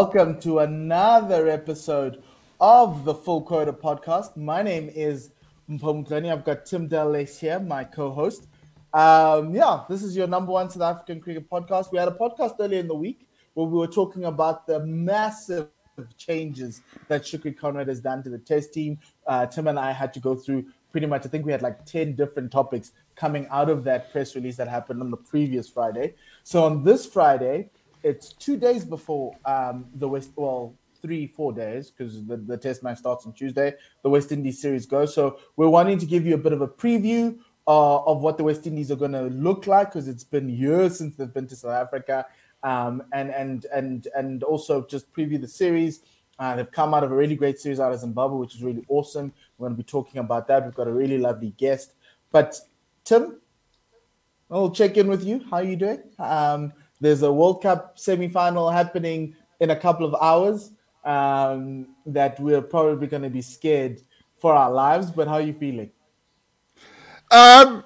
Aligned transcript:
welcome 0.00 0.40
to 0.40 0.60
another 0.60 1.46
episode 1.46 2.22
of 2.58 3.04
the 3.04 3.14
Full 3.14 3.42
Quota 3.42 3.70
podcast. 3.70 4.34
My 4.34 4.62
name 4.62 4.90
is 4.94 5.32
Mpomkleni. 5.68 6.32
I've 6.32 6.42
got 6.42 6.64
Tim 6.64 6.88
Delace 6.88 7.38
here, 7.38 7.60
my 7.60 7.84
co-host. 7.84 8.46
Um, 8.94 9.54
yeah, 9.54 9.82
this 9.90 10.02
is 10.02 10.16
your 10.16 10.26
number 10.26 10.52
one 10.52 10.70
South 10.70 10.80
African 10.80 11.20
cricket 11.20 11.50
podcast. 11.50 11.92
We 11.92 11.98
had 11.98 12.08
a 12.08 12.12
podcast 12.12 12.54
earlier 12.60 12.80
in 12.80 12.88
the 12.88 12.94
week 12.94 13.28
where 13.52 13.66
we 13.66 13.76
were 13.76 13.86
talking 13.86 14.24
about 14.24 14.66
the 14.66 14.80
massive 14.86 15.68
changes 16.16 16.80
that 17.08 17.24
Shukri 17.24 17.54
Conrad 17.54 17.88
has 17.88 18.00
done 18.00 18.22
to 18.22 18.30
the 18.30 18.38
test 18.38 18.72
team. 18.72 18.98
Uh, 19.26 19.44
Tim 19.44 19.66
and 19.68 19.78
I 19.78 19.92
had 19.92 20.14
to 20.14 20.20
go 20.20 20.34
through 20.34 20.64
pretty 20.92 21.08
much, 21.08 21.26
I 21.26 21.28
think 21.28 21.44
we 21.44 21.52
had 21.52 21.60
like 21.60 21.84
10 21.84 22.14
different 22.14 22.50
topics 22.50 22.92
coming 23.16 23.46
out 23.50 23.68
of 23.68 23.84
that 23.84 24.10
press 24.12 24.34
release 24.34 24.56
that 24.56 24.66
happened 24.66 25.02
on 25.02 25.10
the 25.10 25.18
previous 25.18 25.68
Friday. 25.68 26.14
So 26.42 26.64
on 26.64 26.84
this 26.84 27.04
Friday, 27.04 27.68
it's 28.02 28.32
two 28.32 28.56
days 28.56 28.84
before 28.84 29.36
um, 29.44 29.86
the 29.94 30.08
West, 30.08 30.30
well, 30.36 30.74
three, 31.02 31.26
four 31.26 31.52
days, 31.52 31.90
because 31.90 32.24
the, 32.26 32.36
the 32.36 32.56
test 32.56 32.82
match 32.82 32.98
starts 32.98 33.24
on 33.26 33.32
Tuesday, 33.32 33.74
the 34.02 34.10
West 34.10 34.32
Indies 34.32 34.60
series 34.60 34.86
goes. 34.86 35.14
So 35.14 35.38
we're 35.56 35.68
wanting 35.68 35.98
to 35.98 36.06
give 36.06 36.26
you 36.26 36.34
a 36.34 36.38
bit 36.38 36.52
of 36.52 36.60
a 36.60 36.68
preview 36.68 37.38
uh, 37.66 38.04
of 38.04 38.20
what 38.20 38.36
the 38.36 38.44
West 38.44 38.66
Indies 38.66 38.90
are 38.90 38.96
going 38.96 39.12
to 39.12 39.24
look 39.24 39.66
like, 39.66 39.88
because 39.88 40.08
it's 40.08 40.24
been 40.24 40.48
years 40.48 40.98
since 40.98 41.16
they've 41.16 41.32
been 41.32 41.46
to 41.46 41.56
South 41.56 41.72
Africa, 41.72 42.26
um, 42.62 43.02
and 43.12 43.30
and 43.30 43.66
and 43.72 44.08
and 44.14 44.42
also 44.42 44.86
just 44.86 45.12
preview 45.12 45.40
the 45.40 45.48
series. 45.48 46.00
Uh, 46.38 46.56
they've 46.56 46.70
come 46.70 46.94
out 46.94 47.04
of 47.04 47.12
a 47.12 47.14
really 47.14 47.36
great 47.36 47.58
series 47.58 47.80
out 47.80 47.92
of 47.92 48.00
Zimbabwe, 48.00 48.38
which 48.38 48.54
is 48.54 48.62
really 48.62 48.84
awesome. 48.88 49.32
We're 49.56 49.68
going 49.68 49.76
to 49.76 49.82
be 49.82 49.86
talking 49.86 50.20
about 50.20 50.46
that. 50.48 50.64
We've 50.64 50.74
got 50.74 50.88
a 50.88 50.92
really 50.92 51.18
lovely 51.18 51.54
guest. 51.56 51.92
But 52.32 52.58
Tim, 53.04 53.40
I'll 54.50 54.70
check 54.70 54.96
in 54.96 55.08
with 55.08 55.22
you. 55.22 55.44
How 55.50 55.58
are 55.58 55.64
you 55.64 55.76
doing? 55.76 56.02
Um, 56.18 56.72
there's 57.00 57.22
a 57.22 57.32
World 57.32 57.62
Cup 57.62 57.98
semi-final 57.98 58.70
happening 58.70 59.34
in 59.60 59.70
a 59.70 59.76
couple 59.76 60.06
of 60.06 60.14
hours 60.20 60.72
um, 61.04 61.88
that 62.06 62.38
we're 62.40 62.62
probably 62.62 63.06
going 63.06 63.22
to 63.22 63.30
be 63.30 63.42
scared 63.42 64.00
for 64.38 64.52
our 64.54 64.70
lives. 64.70 65.10
But 65.10 65.28
how 65.28 65.34
are 65.34 65.40
you 65.40 65.52
feeling? 65.52 65.90
Um, 67.30 67.84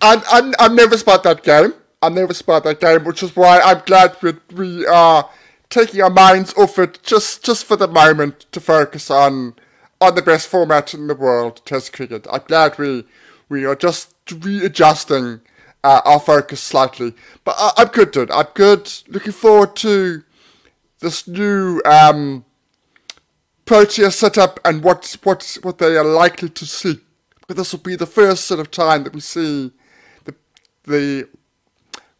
I'm, 0.00 0.22
I'm, 0.30 0.54
I'm 0.58 0.74
nervous 0.74 1.02
about 1.02 1.22
that 1.24 1.42
game. 1.42 1.74
I'm 2.00 2.14
nervous 2.14 2.40
about 2.40 2.64
that 2.64 2.80
game, 2.80 3.04
which 3.04 3.22
is 3.22 3.34
why 3.34 3.60
I'm 3.60 3.82
glad 3.84 4.16
that 4.20 4.52
we 4.52 4.86
are 4.86 5.28
taking 5.68 6.00
our 6.00 6.10
minds 6.10 6.54
off 6.54 6.78
it 6.78 7.00
just, 7.02 7.44
just 7.44 7.64
for 7.64 7.76
the 7.76 7.88
moment 7.88 8.46
to 8.52 8.60
focus 8.60 9.10
on 9.10 9.54
on 10.00 10.14
the 10.14 10.22
best 10.22 10.48
format 10.48 10.94
in 10.94 11.06
the 11.06 11.14
world, 11.14 11.60
Test 11.64 11.92
cricket. 11.92 12.26
I'm 12.30 12.42
glad 12.46 12.78
we 12.78 13.04
we 13.48 13.64
are 13.64 13.74
just 13.74 14.14
readjusting 14.30 15.40
uh, 15.84 16.00
our 16.04 16.20
focus 16.20 16.60
slightly. 16.60 17.14
But 17.44 17.56
I, 17.58 17.82
am 17.82 17.88
good, 17.88 18.10
dude. 18.10 18.30
I'm 18.30 18.46
good. 18.54 18.92
Looking 19.08 19.32
forward 19.32 19.76
to 19.76 20.22
this 21.00 21.26
new 21.28 21.80
um, 21.84 22.44
Protea 23.64 24.10
setup 24.10 24.60
and 24.64 24.82
what 24.82 25.16
what 25.22 25.58
what 25.62 25.78
they 25.78 25.96
are 25.96 26.04
likely 26.04 26.48
to 26.48 26.66
see. 26.66 26.98
But 27.46 27.56
this 27.56 27.72
will 27.72 27.80
be 27.80 27.96
the 27.96 28.06
first 28.06 28.44
sort 28.44 28.60
of 28.60 28.70
time 28.70 29.04
that 29.04 29.14
we 29.14 29.20
see 29.20 29.72
the 30.24 30.34
the 30.84 31.28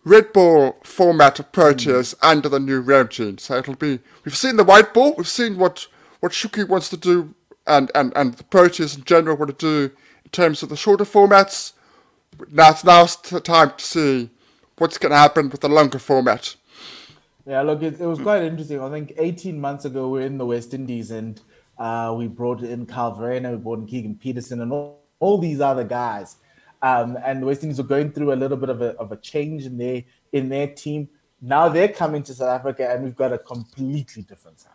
red 0.04 0.32
ball 0.32 0.76
format 0.84 1.38
of 1.38 1.50
Proteas 1.52 2.14
mm. 2.14 2.30
under 2.30 2.48
the 2.48 2.60
new 2.60 2.80
regime. 2.80 3.38
So 3.38 3.56
it'll 3.56 3.76
be 3.76 3.98
we've 4.24 4.36
seen 4.36 4.56
the 4.56 4.64
white 4.64 4.92
ball, 4.92 5.14
we've 5.16 5.28
seen 5.28 5.56
what 5.56 5.86
what 6.20 6.32
Shuki 6.32 6.68
wants 6.68 6.88
to 6.90 6.96
do 6.96 7.34
and, 7.66 7.90
and, 7.94 8.12
and 8.16 8.34
the 8.34 8.44
Proteas 8.44 8.96
in 8.96 9.04
general 9.04 9.36
want 9.36 9.56
to 9.56 9.88
do 9.88 9.94
in 10.24 10.30
terms 10.30 10.62
of 10.62 10.68
the 10.68 10.76
shorter 10.76 11.04
formats. 11.04 11.72
Now 12.50 12.70
it's 12.70 12.84
now 12.84 13.06
time 13.06 13.72
to 13.76 13.84
see 13.84 14.30
what's 14.78 14.98
going 14.98 15.10
to 15.10 15.18
happen 15.18 15.50
with 15.50 15.60
the 15.60 15.68
longer 15.68 15.98
format. 15.98 16.56
Yeah, 17.46 17.62
look, 17.62 17.82
it, 17.82 18.00
it 18.00 18.06
was 18.06 18.18
quite 18.20 18.42
interesting. 18.42 18.80
I 18.80 18.90
think 18.90 19.12
18 19.16 19.58
months 19.58 19.84
ago 19.84 20.08
we 20.08 20.20
are 20.20 20.26
in 20.26 20.38
the 20.38 20.46
West 20.46 20.74
Indies 20.74 21.10
and 21.10 21.40
uh, 21.78 22.14
we 22.16 22.26
brought 22.26 22.62
in 22.62 22.86
Kyle 22.86 23.16
Verreynne, 23.16 23.50
we 23.50 23.56
brought 23.56 23.78
in 23.78 23.86
Keegan 23.86 24.16
Petersen, 24.16 24.60
and 24.60 24.72
all, 24.72 25.00
all 25.20 25.38
these 25.38 25.60
other 25.60 25.84
guys. 25.84 26.36
Um, 26.82 27.16
and 27.24 27.42
the 27.42 27.46
West 27.46 27.62
Indies 27.62 27.78
were 27.78 27.84
going 27.84 28.12
through 28.12 28.32
a 28.32 28.36
little 28.36 28.56
bit 28.56 28.68
of 28.68 28.82
a, 28.82 28.90
of 28.96 29.12
a 29.12 29.16
change 29.16 29.64
in 29.64 29.78
their 29.78 30.04
in 30.32 30.48
their 30.48 30.68
team. 30.68 31.08
Now 31.40 31.68
they're 31.68 31.88
coming 31.88 32.22
to 32.24 32.34
South 32.34 32.60
Africa, 32.60 32.88
and 32.90 33.02
we've 33.02 33.16
got 33.16 33.32
a 33.32 33.38
completely 33.38 34.22
different 34.22 34.60
side 34.60 34.72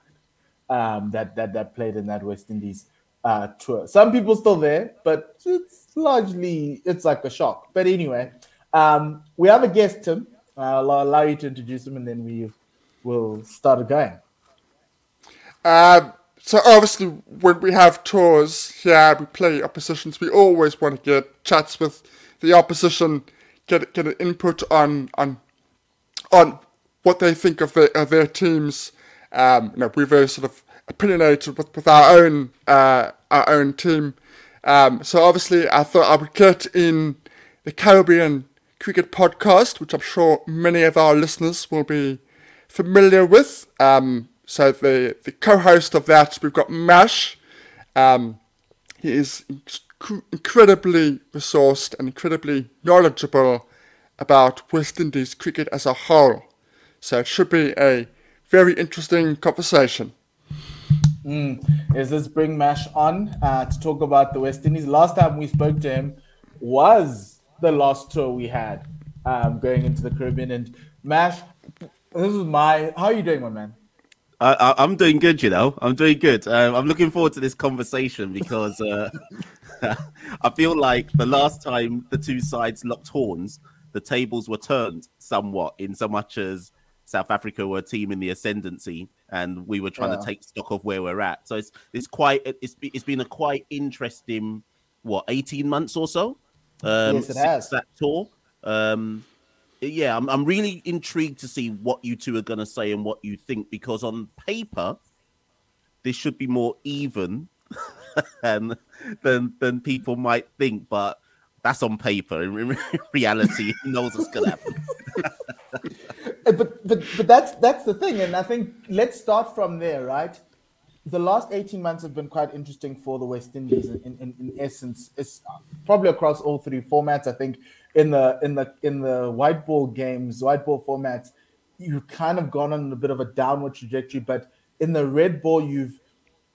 um, 0.69 1.11
that 1.11 1.35
that 1.35 1.53
that 1.53 1.75
played 1.75 1.95
in 1.95 2.07
that 2.07 2.23
West 2.23 2.49
Indies 2.49 2.85
uh, 3.23 3.47
tour. 3.59 3.87
Some 3.87 4.11
people 4.11 4.35
still 4.35 4.55
there, 4.55 4.95
but 5.03 5.37
it's 5.45 5.82
largely 5.95 6.81
it's 6.85 7.05
like 7.05 7.23
a 7.25 7.29
shock. 7.29 7.69
But 7.73 7.87
anyway, 7.87 8.31
um, 8.73 9.23
we 9.37 9.47
have 9.49 9.63
a 9.63 9.67
guest, 9.67 10.03
Tim. 10.03 10.27
I'll 10.55 10.89
allow 10.89 11.23
you 11.23 11.35
to 11.37 11.47
introduce 11.47 11.87
him, 11.87 11.97
and 11.97 12.07
then 12.07 12.23
we 12.23 12.51
will 13.03 13.43
start 13.43 13.87
going. 13.87 14.19
Uh, 15.65 16.11
so 16.39 16.59
obviously, 16.65 17.07
when 17.07 17.59
we 17.61 17.71
have 17.71 18.03
tours 18.03 18.71
here, 18.71 19.15
we 19.19 19.25
play 19.27 19.63
oppositions. 19.63 20.19
We 20.19 20.29
always 20.29 20.79
want 20.79 21.03
to 21.03 21.21
get 21.21 21.43
chats 21.43 21.79
with 21.79 22.03
the 22.41 22.53
opposition, 22.53 23.23
get 23.67 23.93
get 23.93 24.07
an 24.07 24.15
input 24.19 24.61
on 24.69 25.09
on 25.15 25.37
on 26.31 26.59
what 27.03 27.19
they 27.19 27.33
think 27.33 27.61
of 27.61 27.73
their 27.73 27.95
of 27.95 28.09
their 28.09 28.27
teams. 28.27 28.91
Um, 29.31 29.71
you 29.73 29.79
know, 29.79 29.91
we're 29.95 30.05
very 30.05 30.27
sort 30.27 30.45
of 30.45 30.63
opinionated 30.87 31.57
with, 31.57 31.75
with 31.75 31.87
our 31.87 32.17
own 32.17 32.51
uh, 32.67 33.11
our 33.31 33.49
own 33.49 33.73
team. 33.73 34.13
Um, 34.63 35.03
so 35.03 35.23
obviously, 35.23 35.69
I 35.69 35.83
thought 35.83 36.09
I 36.09 36.15
would 36.15 36.33
get 36.33 36.65
in 36.67 37.15
the 37.63 37.71
Caribbean 37.71 38.45
Cricket 38.79 39.11
Podcast, 39.11 39.79
which 39.79 39.93
I'm 39.93 40.01
sure 40.01 40.41
many 40.47 40.83
of 40.83 40.97
our 40.97 41.15
listeners 41.15 41.69
will 41.69 41.83
be 41.83 42.19
familiar 42.67 43.25
with. 43.25 43.67
Um, 43.79 44.29
so 44.45 44.71
the 44.71 45.15
the 45.23 45.31
co-host 45.31 45.95
of 45.95 46.05
that, 46.07 46.39
we've 46.41 46.53
got 46.53 46.69
Mash. 46.69 47.37
Um, 47.95 48.39
he 48.99 49.11
is 49.11 49.45
inc- 49.51 50.23
incredibly 50.31 51.19
resourced 51.33 51.97
and 51.97 52.07
incredibly 52.07 52.69
knowledgeable 52.83 53.67
about 54.19 54.71
West 54.71 54.99
Indies 54.99 55.33
cricket 55.33 55.67
as 55.71 55.85
a 55.85 55.93
whole. 55.93 56.43
So 56.99 57.19
it 57.19 57.27
should 57.27 57.49
be 57.49 57.73
a 57.77 58.07
very 58.49 58.73
interesting 58.73 59.35
conversation. 59.35 60.13
Mm. 61.25 61.82
Is 61.95 62.09
this 62.09 62.27
bring 62.27 62.57
Mash 62.57 62.87
on 62.95 63.29
uh, 63.43 63.65
to 63.65 63.79
talk 63.79 64.01
about 64.01 64.33
the 64.33 64.39
West 64.39 64.65
Indies? 64.65 64.87
Last 64.87 65.15
time 65.15 65.37
we 65.37 65.45
spoke 65.45 65.79
to 65.81 65.93
him 65.93 66.15
was 66.59 67.41
the 67.61 67.71
last 67.71 68.09
tour 68.09 68.31
we 68.31 68.47
had 68.47 68.87
um, 69.27 69.59
going 69.59 69.85
into 69.85 70.01
the 70.01 70.09
Caribbean. 70.09 70.49
And 70.49 70.75
Mash, 71.03 71.39
this 71.79 71.91
is 72.33 72.43
my. 72.45 72.93
How 72.97 73.05
are 73.05 73.13
you 73.13 73.21
doing, 73.21 73.41
my 73.41 73.49
man? 73.49 73.75
I, 74.39 74.73
am 74.79 74.95
doing 74.95 75.19
good, 75.19 75.43
you 75.43 75.51
know. 75.51 75.77
I'm 75.81 75.93
doing 75.93 76.17
good. 76.17 76.47
Um, 76.47 76.73
I'm 76.73 76.87
looking 76.87 77.11
forward 77.11 77.33
to 77.33 77.39
this 77.39 77.53
conversation 77.53 78.33
because 78.33 78.81
uh, 78.81 79.09
I 80.41 80.49
feel 80.49 80.75
like 80.75 81.11
the 81.13 81.27
last 81.27 81.61
time 81.61 82.07
the 82.09 82.17
two 82.17 82.41
sides 82.41 82.83
locked 82.83 83.07
horns, 83.07 83.59
the 83.91 84.01
tables 84.01 84.49
were 84.49 84.57
turned 84.57 85.07
somewhat, 85.19 85.75
in 85.77 85.93
so 85.93 86.07
much 86.07 86.39
as 86.39 86.71
South 87.05 87.31
Africa 87.31 87.67
were 87.67 87.79
a 87.79 87.81
team 87.81 88.11
in 88.11 88.19
the 88.19 88.29
ascendancy, 88.29 89.09
and 89.29 89.67
we 89.67 89.79
were 89.79 89.89
trying 89.89 90.11
yeah. 90.11 90.17
to 90.17 90.25
take 90.25 90.43
stock 90.43 90.71
of 90.71 90.83
where 90.85 91.01
we're 91.01 91.21
at. 91.21 91.47
So 91.47 91.55
it's 91.55 91.71
it's 91.91 92.07
quite 92.07 92.41
it's 92.45 92.75
it's 92.81 93.03
been 93.03 93.21
a 93.21 93.25
quite 93.25 93.65
interesting 93.69 94.63
what 95.03 95.25
eighteen 95.27 95.67
months 95.67 95.95
or 95.95 96.07
so. 96.07 96.37
Um, 96.83 97.17
yes, 97.17 97.29
it 97.29 97.37
has 97.37 97.69
that 97.69 97.85
tour. 97.95 98.29
Um, 98.63 99.23
yeah, 99.81 100.15
I'm 100.15 100.29
I'm 100.29 100.45
really 100.45 100.81
intrigued 100.85 101.39
to 101.39 101.47
see 101.47 101.69
what 101.69 102.03
you 102.03 102.15
two 102.15 102.37
are 102.37 102.41
going 102.41 102.59
to 102.59 102.65
say 102.65 102.91
and 102.91 103.03
what 103.03 103.19
you 103.23 103.35
think 103.35 103.69
because 103.69 104.03
on 104.03 104.29
paper, 104.45 104.97
this 106.03 106.15
should 106.15 106.37
be 106.37 106.47
more 106.47 106.75
even 106.83 107.47
than 108.41 108.75
than 109.21 109.53
than 109.59 109.81
people 109.81 110.15
might 110.15 110.47
think, 110.57 110.87
but 110.89 111.19
that's 111.63 111.81
on 111.81 111.97
paper. 111.97 112.43
In 112.43 112.77
reality, 113.13 113.73
knows 113.85 114.15
what's 114.15 114.29
to 114.31 114.43
happen? 114.43 114.75
but 116.43 116.87
but 116.87 117.03
but 117.17 117.27
that's 117.27 117.53
that's 117.55 117.85
the 117.85 117.93
thing, 117.93 118.19
and 118.21 118.35
I 118.35 118.43
think 118.43 118.73
let's 118.89 119.19
start 119.19 119.55
from 119.55 119.79
there, 119.79 120.05
right? 120.05 120.39
The 121.05 121.19
last 121.19 121.51
eighteen 121.51 121.81
months 121.81 122.03
have 122.03 122.13
been 122.13 122.27
quite 122.27 122.53
interesting 122.53 122.95
for 122.95 123.17
the 123.17 123.25
West 123.25 123.55
Indies. 123.55 123.89
In, 123.89 124.17
in, 124.19 124.33
in 124.39 124.53
essence, 124.59 125.11
it's 125.17 125.41
probably 125.85 126.09
across 126.09 126.41
all 126.41 126.59
three 126.59 126.81
formats. 126.81 127.27
I 127.27 127.33
think 127.33 127.57
in 127.95 128.11
the 128.11 128.39
in 128.41 128.55
the 128.55 128.73
in 128.83 128.99
the 128.99 129.31
white 129.31 129.65
ball 129.65 129.87
games, 129.87 130.43
white 130.43 130.65
ball 130.65 130.83
formats, 130.85 131.31
you've 131.77 132.07
kind 132.07 132.39
of 132.39 132.51
gone 132.51 132.73
on 132.73 132.91
a 132.91 132.95
bit 132.95 133.09
of 133.09 133.21
a 133.21 133.25
downward 133.25 133.75
trajectory. 133.75 134.19
But 134.19 134.51
in 134.81 134.91
the 134.91 135.07
red 135.07 135.41
ball, 135.41 135.63
you've 135.63 135.99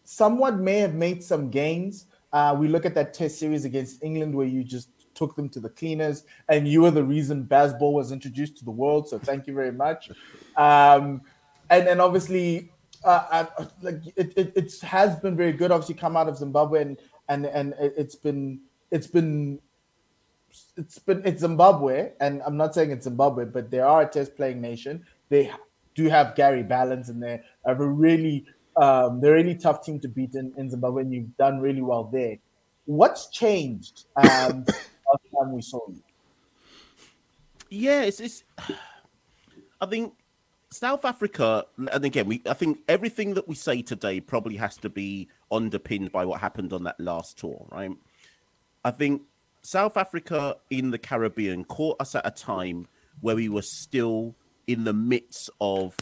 somewhat 0.05 0.59
may 0.59 0.79
have 0.79 0.95
made 0.95 1.23
some 1.23 1.51
gains. 1.51 2.07
Uh, 2.31 2.55
we 2.59 2.69
look 2.69 2.85
at 2.85 2.95
that 2.95 3.15
test 3.15 3.39
series 3.39 3.65
against 3.65 4.03
England 4.03 4.35
where 4.35 4.47
you 4.47 4.63
just 4.63 4.91
took 5.19 5.37
them 5.37 5.49
to 5.51 5.61
the 5.61 5.69
cleaners, 5.69 6.25
and 6.49 6.69
you 6.69 6.83
were 6.83 6.91
the 6.91 7.05
reason 7.05 7.45
Bazball 7.45 7.93
was 7.93 8.13
introduced 8.13 8.57
to 8.59 8.65
the 8.65 8.71
world. 8.71 9.09
So 9.09 9.19
thank 9.19 9.47
you 9.47 9.55
very 9.55 9.73
much. 9.73 10.11
Um, 10.57 11.23
and 11.71 11.87
then 11.87 12.01
obviously, 12.01 12.71
uh, 13.05 13.47
uh, 13.59 13.67
like 13.83 14.01
it, 14.17 14.33
it, 14.37 14.53
it 14.57 14.81
has 14.81 15.17
been 15.17 15.37
very 15.37 15.53
good. 15.53 15.71
Obviously, 15.71 15.97
come 15.97 16.17
out 16.17 16.29
of 16.29 16.37
Zimbabwe, 16.37 16.83
and 16.83 16.97
and 17.29 17.47
and 17.47 17.75
it's 17.79 18.15
been 18.15 18.61
it's 18.91 19.07
been 19.07 19.61
it's 20.77 20.99
been 20.99 21.23
it's 21.25 21.41
Zimbabwe, 21.41 22.13
and 22.21 22.43
I'm 22.47 22.57
not 22.57 22.75
saying 22.75 22.91
it's 22.91 23.05
Zimbabwe, 23.05 23.45
but 23.45 23.71
they 23.71 23.81
are 23.81 24.03
a 24.03 24.09
test 24.09 24.37
playing 24.37 24.61
nation. 24.61 25.05
They 25.29 25.51
do 25.95 26.09
have 26.09 26.35
Gary 26.37 26.63
Ballance 26.63 27.11
in 27.11 27.21
there. 27.21 27.45
Have 27.67 27.81
a 27.81 27.87
really 27.87 28.47
um, 28.77 29.21
they're 29.21 29.35
a 29.35 29.43
really 29.43 29.57
tough 29.57 29.85
team 29.85 29.99
to 30.01 30.09
beat 30.09 30.35
in, 30.35 30.53
in 30.57 30.71
Zimbabwe, 30.71 31.03
and 31.03 31.13
you've 31.13 31.37
done 31.37 31.61
really 31.61 31.83
well 31.83 32.05
there. 32.05 32.39
What's 32.87 33.29
changed 33.29 34.05
um, 34.17 34.65
time 35.39 35.53
we 35.53 35.63
saw 35.63 35.81
you? 35.89 36.03
Yeah, 37.71 38.03
it's, 38.03 38.21
it's 38.21 38.45
I 39.81 39.87
think 39.87 40.15
South 40.71 41.05
Africa, 41.05 41.65
and 41.77 42.05
again, 42.05 42.27
we 42.27 42.43
I 42.47 42.55
think 42.55 42.81
everything 42.89 43.35
that 43.35 43.49
we 43.49 43.55
say 43.55 43.83
today 43.83 44.21
probably 44.21 44.57
has 44.57 44.77
to 44.79 44.89
be 44.89 45.29
underpinned 45.51 46.13
by 46.13 46.25
what 46.25 46.41
happened 46.41 46.73
on 46.73 46.85
that 46.85 47.01
last 47.01 47.39
tour, 47.39 47.67
right? 47.71 47.91
I 48.85 48.91
think 48.91 49.23
South 49.63 49.97
Africa 49.97 50.57
in 50.71 50.91
the 50.91 50.99
Caribbean 50.99 51.65
caught 51.65 52.01
us 52.01 52.15
at 52.15 52.27
a 52.27 52.31
time 52.31 52.87
where 53.21 53.37
we 53.37 53.49
were 53.49 53.63
still 53.63 54.35
in 54.67 54.85
the 54.85 54.93
midst 54.93 55.51
of 55.61 55.97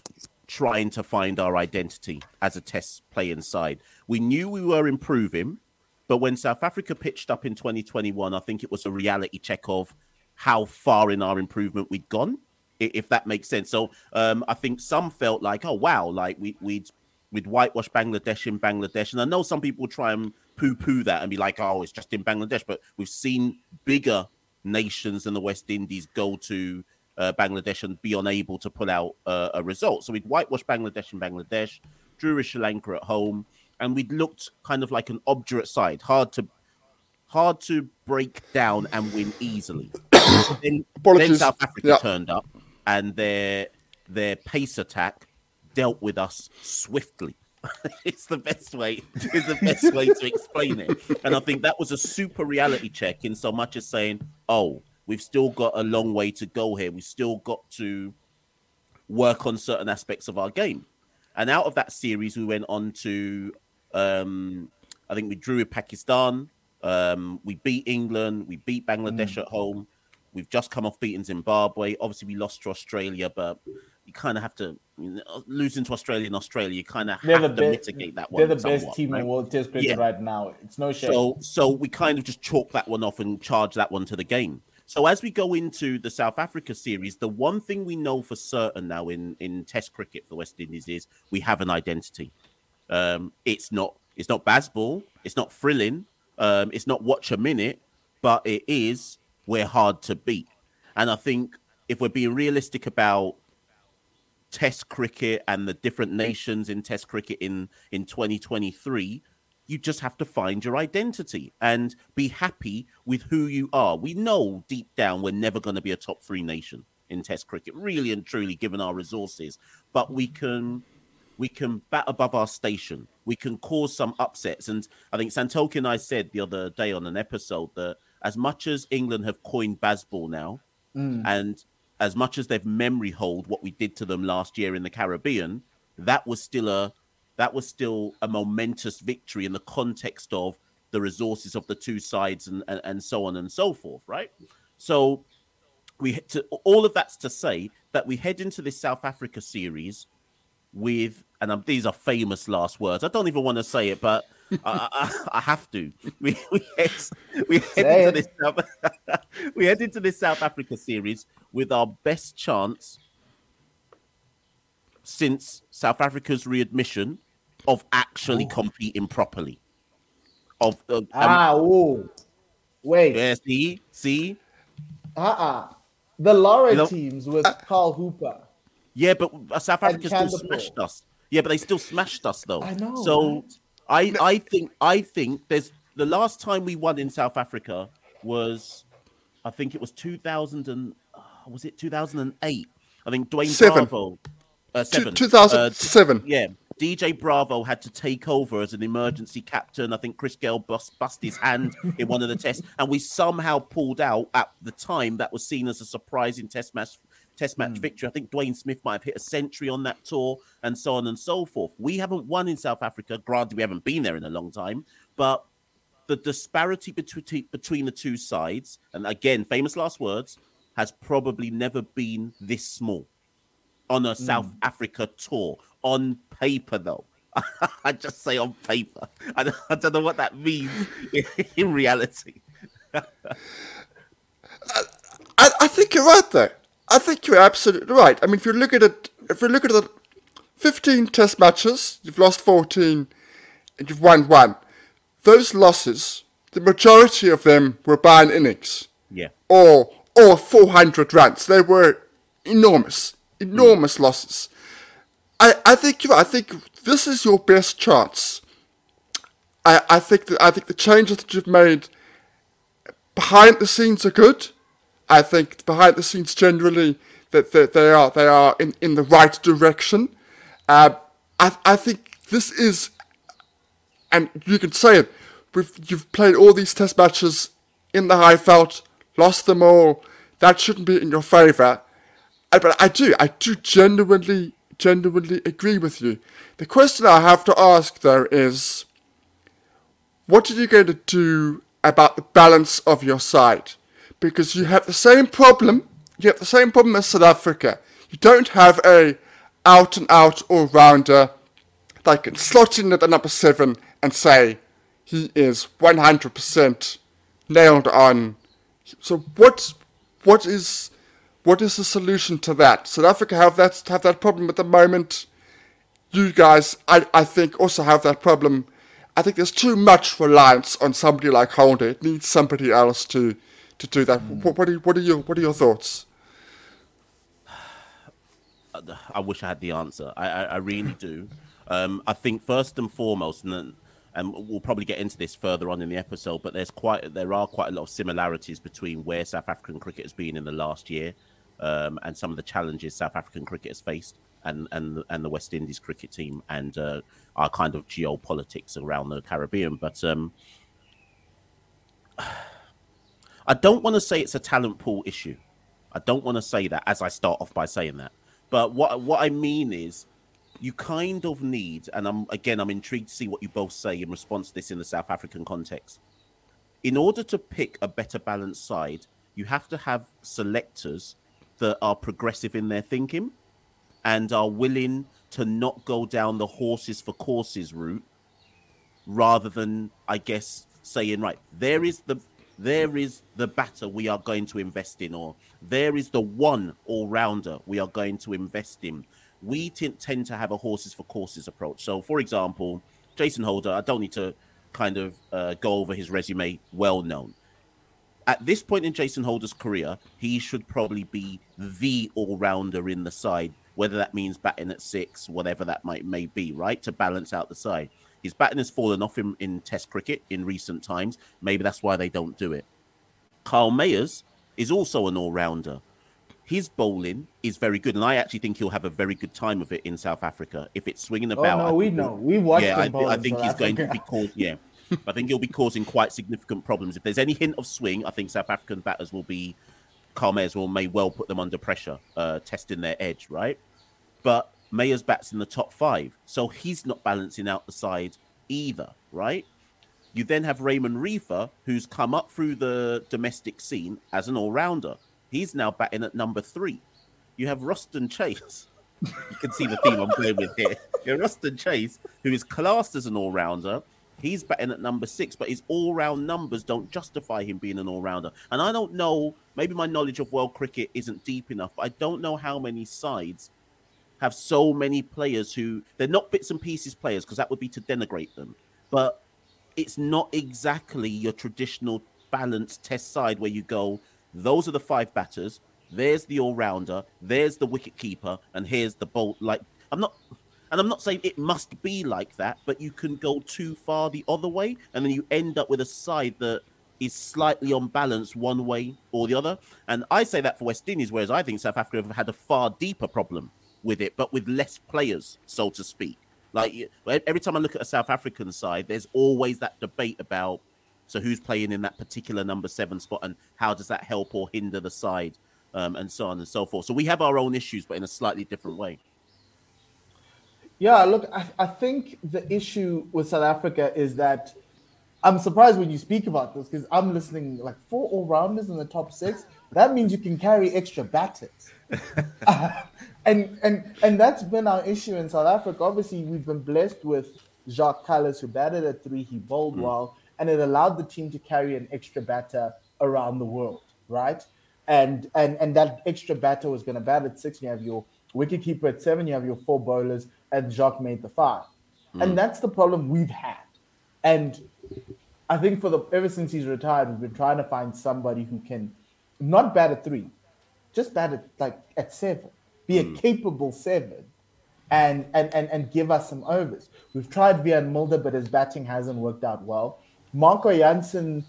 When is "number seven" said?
303.08-303.76, 502.42-502.98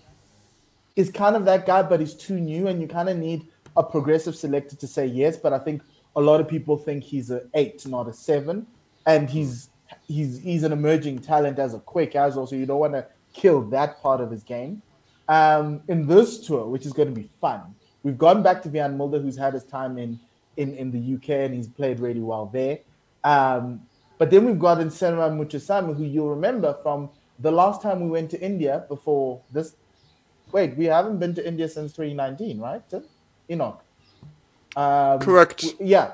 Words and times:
is 0.95 1.11
kind 1.11 1.35
of 1.35 1.45
that 1.45 1.65
guy, 1.65 1.83
but 1.83 1.99
he's 1.99 2.13
too 2.13 2.39
new, 2.39 2.67
and 2.67 2.81
you 2.81 2.87
kind 2.87 3.09
of 3.09 3.17
need 3.17 3.47
a 3.75 3.83
progressive 3.83 4.35
selector 4.35 4.75
to 4.75 4.87
say 4.87 5.05
yes, 5.05 5.37
but 5.37 5.53
I 5.53 5.59
think 5.59 5.83
a 6.15 6.21
lot 6.21 6.41
of 6.41 6.47
people 6.47 6.77
think 6.77 7.03
he's 7.03 7.29
an 7.29 7.47
eight, 7.53 7.85
not 7.85 8.07
a 8.07 8.13
seven, 8.13 8.65
and 9.05 9.29
he's 9.29 9.69
he's 10.07 10.39
he's 10.39 10.63
an 10.63 10.71
emerging 10.71 11.19
talent 11.19 11.59
as 11.59 11.73
a 11.75 11.79
quick 11.79 12.15
as 12.15 12.35
well. 12.35 12.47
So 12.47 12.55
you 12.55 12.65
don't 12.65 12.79
want 12.79 12.93
to 12.93 13.05
kill 13.33 13.61
that 13.69 14.01
part 14.01 14.19
of 14.19 14.31
his 14.31 14.43
game. 14.43 14.81
Um, 15.29 15.81
in 15.87 16.07
this 16.07 16.39
tour, 16.39 16.65
which 16.65 16.85
is 16.85 16.93
going 16.93 17.09
to 17.09 17.13
be 17.13 17.29
fun, 17.39 17.75
we've 18.01 18.17
gone 18.17 18.41
back 18.41 18.63
to 18.63 18.69
Wiaan 18.69 18.95
Mulder, 18.95 19.19
who's 19.19 19.37
had 19.37 19.53
his 19.53 19.63
time 19.63 19.97
in 19.97 20.19
in 20.57 20.73
in 20.75 20.91
the 20.91 21.15
UK 21.15 21.45
and 21.45 21.53
he's 21.53 21.67
played 21.67 21.99
really 21.99 22.19
well 22.19 22.47
there. 22.47 22.79
Um, 23.23 23.81
but 24.17 24.31
then 24.31 24.45
we've 24.45 24.59
got 24.59 24.81
in 24.81 24.89
Senuran 24.89 25.37
Muthusamy, 25.37 25.95
who 25.95 26.03
you'll 26.03 26.29
remember 26.29 26.75
from 26.81 27.09
the 27.39 27.51
last 27.51 27.81
time 27.81 28.01
we 28.01 28.09
went 28.09 28.31
to 28.31 28.41
India 28.41 28.85
before 28.87 29.41
this. 29.51 29.75
Wait, 30.51 30.75
we 30.75 30.85
haven't 30.85 31.19
been 31.19 31.35
to 31.35 31.47
India 31.47 31.67
since 31.67 31.91
2019, 31.93 32.59
right? 32.59 32.81
Enoch. 33.49 33.83
Um, 34.75 35.19
Correct. 35.19 35.65
Yeah. 35.79 36.13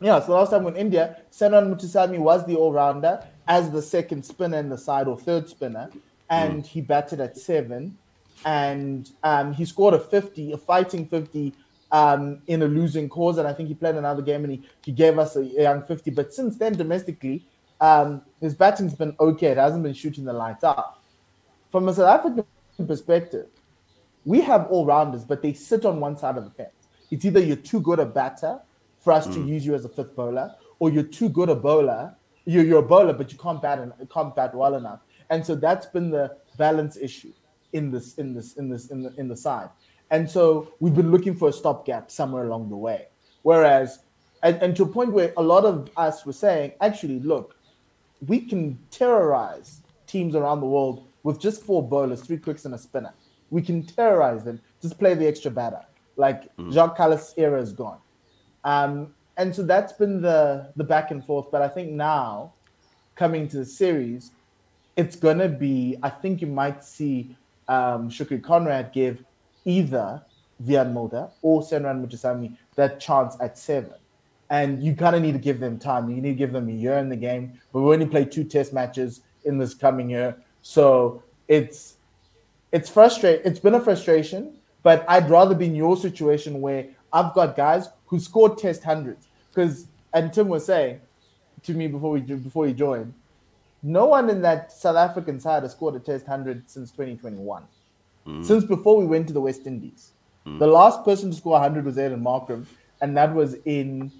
Yeah, 0.00 0.20
so 0.20 0.32
last 0.32 0.50
time 0.50 0.66
in 0.66 0.76
India, 0.76 1.18
Senuran 1.32 1.74
Muthusamy 1.74 2.18
was 2.18 2.44
the 2.46 2.56
all-rounder 2.56 3.24
as 3.46 3.70
the 3.70 3.80
second 3.80 4.24
spinner 4.24 4.58
in 4.58 4.68
the 4.68 4.76
side 4.76 5.06
or 5.06 5.16
third 5.16 5.48
spinner, 5.48 5.88
and 6.28 6.62
mm. 6.62 6.66
he 6.66 6.80
batted 6.80 7.20
at 7.20 7.38
seven, 7.38 7.96
and 8.44 9.10
um, 9.22 9.52
he 9.52 9.64
scored 9.64 9.94
a 9.94 10.00
50, 10.00 10.52
a 10.52 10.58
fighting 10.58 11.06
50 11.06 11.54
um, 11.94 12.42
in 12.48 12.60
a 12.60 12.66
losing 12.66 13.08
cause, 13.08 13.38
and 13.38 13.46
I 13.46 13.52
think 13.52 13.68
he 13.68 13.74
played 13.74 13.94
another 13.94 14.20
game 14.20 14.42
and 14.42 14.54
he, 14.54 14.62
he 14.84 14.90
gave 14.90 15.16
us 15.16 15.36
a, 15.36 15.42
a 15.42 15.62
young 15.62 15.82
50. 15.84 16.10
But 16.10 16.34
since 16.34 16.56
then, 16.56 16.72
domestically, 16.72 17.46
um, 17.80 18.22
his 18.40 18.52
batting's 18.52 18.94
been 18.94 19.14
okay. 19.20 19.46
It 19.48 19.58
hasn't 19.58 19.84
been 19.84 19.94
shooting 19.94 20.24
the 20.24 20.32
lights 20.32 20.64
out. 20.64 20.98
From 21.70 21.88
a 21.88 21.94
South 21.94 22.18
African 22.18 22.44
perspective, 22.84 23.46
we 24.24 24.40
have 24.40 24.66
all 24.66 24.84
rounders, 24.84 25.24
but 25.24 25.40
they 25.40 25.52
sit 25.52 25.84
on 25.84 26.00
one 26.00 26.18
side 26.18 26.36
of 26.36 26.42
the 26.42 26.50
fence. 26.50 26.72
It's 27.12 27.24
either 27.24 27.38
you're 27.38 27.54
too 27.54 27.80
good 27.80 28.00
a 28.00 28.06
batter 28.06 28.58
for 28.98 29.12
us 29.12 29.28
mm. 29.28 29.34
to 29.34 29.44
use 29.44 29.64
you 29.64 29.76
as 29.76 29.84
a 29.84 29.88
fifth 29.88 30.16
bowler, 30.16 30.52
or 30.80 30.90
you're 30.90 31.04
too 31.04 31.28
good 31.28 31.48
a 31.48 31.54
bowler. 31.54 32.12
You're, 32.44 32.64
you're 32.64 32.80
a 32.80 32.82
bowler, 32.82 33.12
but 33.12 33.30
you 33.30 33.38
can't 33.38 33.62
bat 33.62 33.78
and 33.78 33.92
can't 34.10 34.34
bat 34.34 34.52
well 34.52 34.74
enough. 34.74 34.98
And 35.30 35.46
so 35.46 35.54
that's 35.54 35.86
been 35.86 36.10
the 36.10 36.36
balance 36.58 36.96
issue 36.96 37.32
in 37.72 37.92
this 37.92 38.14
in 38.14 38.34
this 38.34 38.54
in 38.54 38.68
this 38.68 38.90
in 38.90 39.02
the 39.02 39.14
in 39.16 39.28
the 39.28 39.36
side. 39.36 39.68
And 40.10 40.28
so 40.28 40.72
we've 40.80 40.94
been 40.94 41.10
looking 41.10 41.34
for 41.34 41.48
a 41.48 41.52
stopgap 41.52 42.10
somewhere 42.10 42.44
along 42.44 42.68
the 42.68 42.76
way. 42.76 43.08
Whereas, 43.42 44.00
and, 44.42 44.56
and 44.62 44.76
to 44.76 44.84
a 44.84 44.86
point 44.86 45.12
where 45.12 45.32
a 45.36 45.42
lot 45.42 45.64
of 45.64 45.90
us 45.96 46.24
were 46.24 46.32
saying, 46.32 46.72
actually, 46.80 47.20
look, 47.20 47.56
we 48.26 48.40
can 48.40 48.78
terrorize 48.90 49.80
teams 50.06 50.34
around 50.34 50.60
the 50.60 50.66
world 50.66 51.06
with 51.22 51.40
just 51.40 51.62
four 51.62 51.82
bowlers, 51.82 52.20
three 52.22 52.36
quicks, 52.36 52.64
and 52.64 52.74
a 52.74 52.78
spinner. 52.78 53.12
We 53.50 53.62
can 53.62 53.82
terrorize 53.84 54.44
them. 54.44 54.60
Just 54.80 54.98
play 54.98 55.14
the 55.14 55.26
extra 55.26 55.50
batter. 55.50 55.80
Like 56.16 56.54
mm. 56.56 56.72
Jacques 56.72 56.96
Kallis' 56.96 57.34
era 57.36 57.60
is 57.60 57.72
gone. 57.72 57.98
Um, 58.62 59.14
and 59.36 59.54
so 59.54 59.62
that's 59.62 59.92
been 59.92 60.22
the 60.22 60.70
the 60.76 60.84
back 60.84 61.10
and 61.10 61.24
forth. 61.24 61.50
But 61.50 61.62
I 61.62 61.68
think 61.68 61.90
now, 61.90 62.52
coming 63.16 63.48
to 63.48 63.58
the 63.58 63.64
series, 63.64 64.30
it's 64.96 65.16
gonna 65.16 65.48
be. 65.48 65.96
I 66.02 66.10
think 66.10 66.40
you 66.40 66.46
might 66.46 66.84
see 66.84 67.36
um, 67.68 68.10
Shukri 68.10 68.42
Conrad 68.42 68.92
give 68.92 69.24
either 69.64 70.22
Wiaan 70.62 70.92
Mulder 70.92 71.28
or 71.42 71.62
Senuran 71.62 72.06
Muthusamy 72.06 72.56
that 72.76 73.00
chance 73.00 73.36
at 73.40 73.58
seven. 73.58 73.94
And 74.50 74.82
you 74.82 74.94
kind 74.94 75.16
of 75.16 75.22
need 75.22 75.32
to 75.32 75.38
give 75.38 75.58
them 75.58 75.78
time. 75.78 76.08
You 76.08 76.20
need 76.20 76.30
to 76.30 76.34
give 76.34 76.52
them 76.52 76.68
a 76.68 76.72
year 76.72 76.98
in 76.98 77.08
the 77.08 77.16
game. 77.16 77.58
But 77.72 77.80
we 77.80 77.92
only 77.92 78.06
play 78.06 78.24
two 78.24 78.44
test 78.44 78.72
matches 78.72 79.22
in 79.44 79.58
this 79.58 79.74
coming 79.74 80.10
year. 80.10 80.36
So 80.62 81.22
it's 81.48 81.96
it's 82.72 82.90
frustrating. 82.90 83.44
It's 83.44 83.60
been 83.60 83.74
a 83.74 83.80
frustration, 83.80 84.54
but 84.82 85.04
I'd 85.08 85.30
rather 85.30 85.54
be 85.54 85.66
in 85.66 85.74
your 85.74 85.96
situation 85.96 86.60
where 86.60 86.88
I've 87.12 87.32
got 87.32 87.56
guys 87.56 87.88
who 88.06 88.18
scored 88.18 88.58
test 88.58 88.82
hundreds. 88.84 89.28
Because 89.50 89.86
and 90.12 90.32
Tim 90.32 90.48
was 90.48 90.66
saying 90.66 91.00
to 91.62 91.72
me 91.72 91.88
before 91.88 92.10
we 92.10 92.20
before 92.20 92.66
he 92.66 92.74
joined, 92.74 93.14
no 93.82 94.06
one 94.06 94.28
in 94.28 94.42
that 94.42 94.72
South 94.72 94.96
African 94.96 95.40
side 95.40 95.62
has 95.62 95.72
scored 95.72 95.94
a 95.94 96.00
test 96.00 96.26
hundred 96.26 96.68
since 96.68 96.90
2021 96.90 97.64
mm. 98.26 98.44
since 98.44 98.64
before 98.64 98.96
we 98.96 99.06
went 99.06 99.26
to 99.28 99.32
the 99.32 99.40
West 99.40 99.66
Indies. 99.66 100.12
Mm. 100.46 100.58
The 100.58 100.66
last 100.66 101.04
person 101.04 101.30
to 101.30 101.36
score 101.36 101.52
100 101.52 101.84
was 101.84 101.96
Aiden 101.96 102.22
Markram, 102.22 102.66
and 103.00 103.16
that 103.16 103.34
was 103.34 103.54
in 103.64 104.10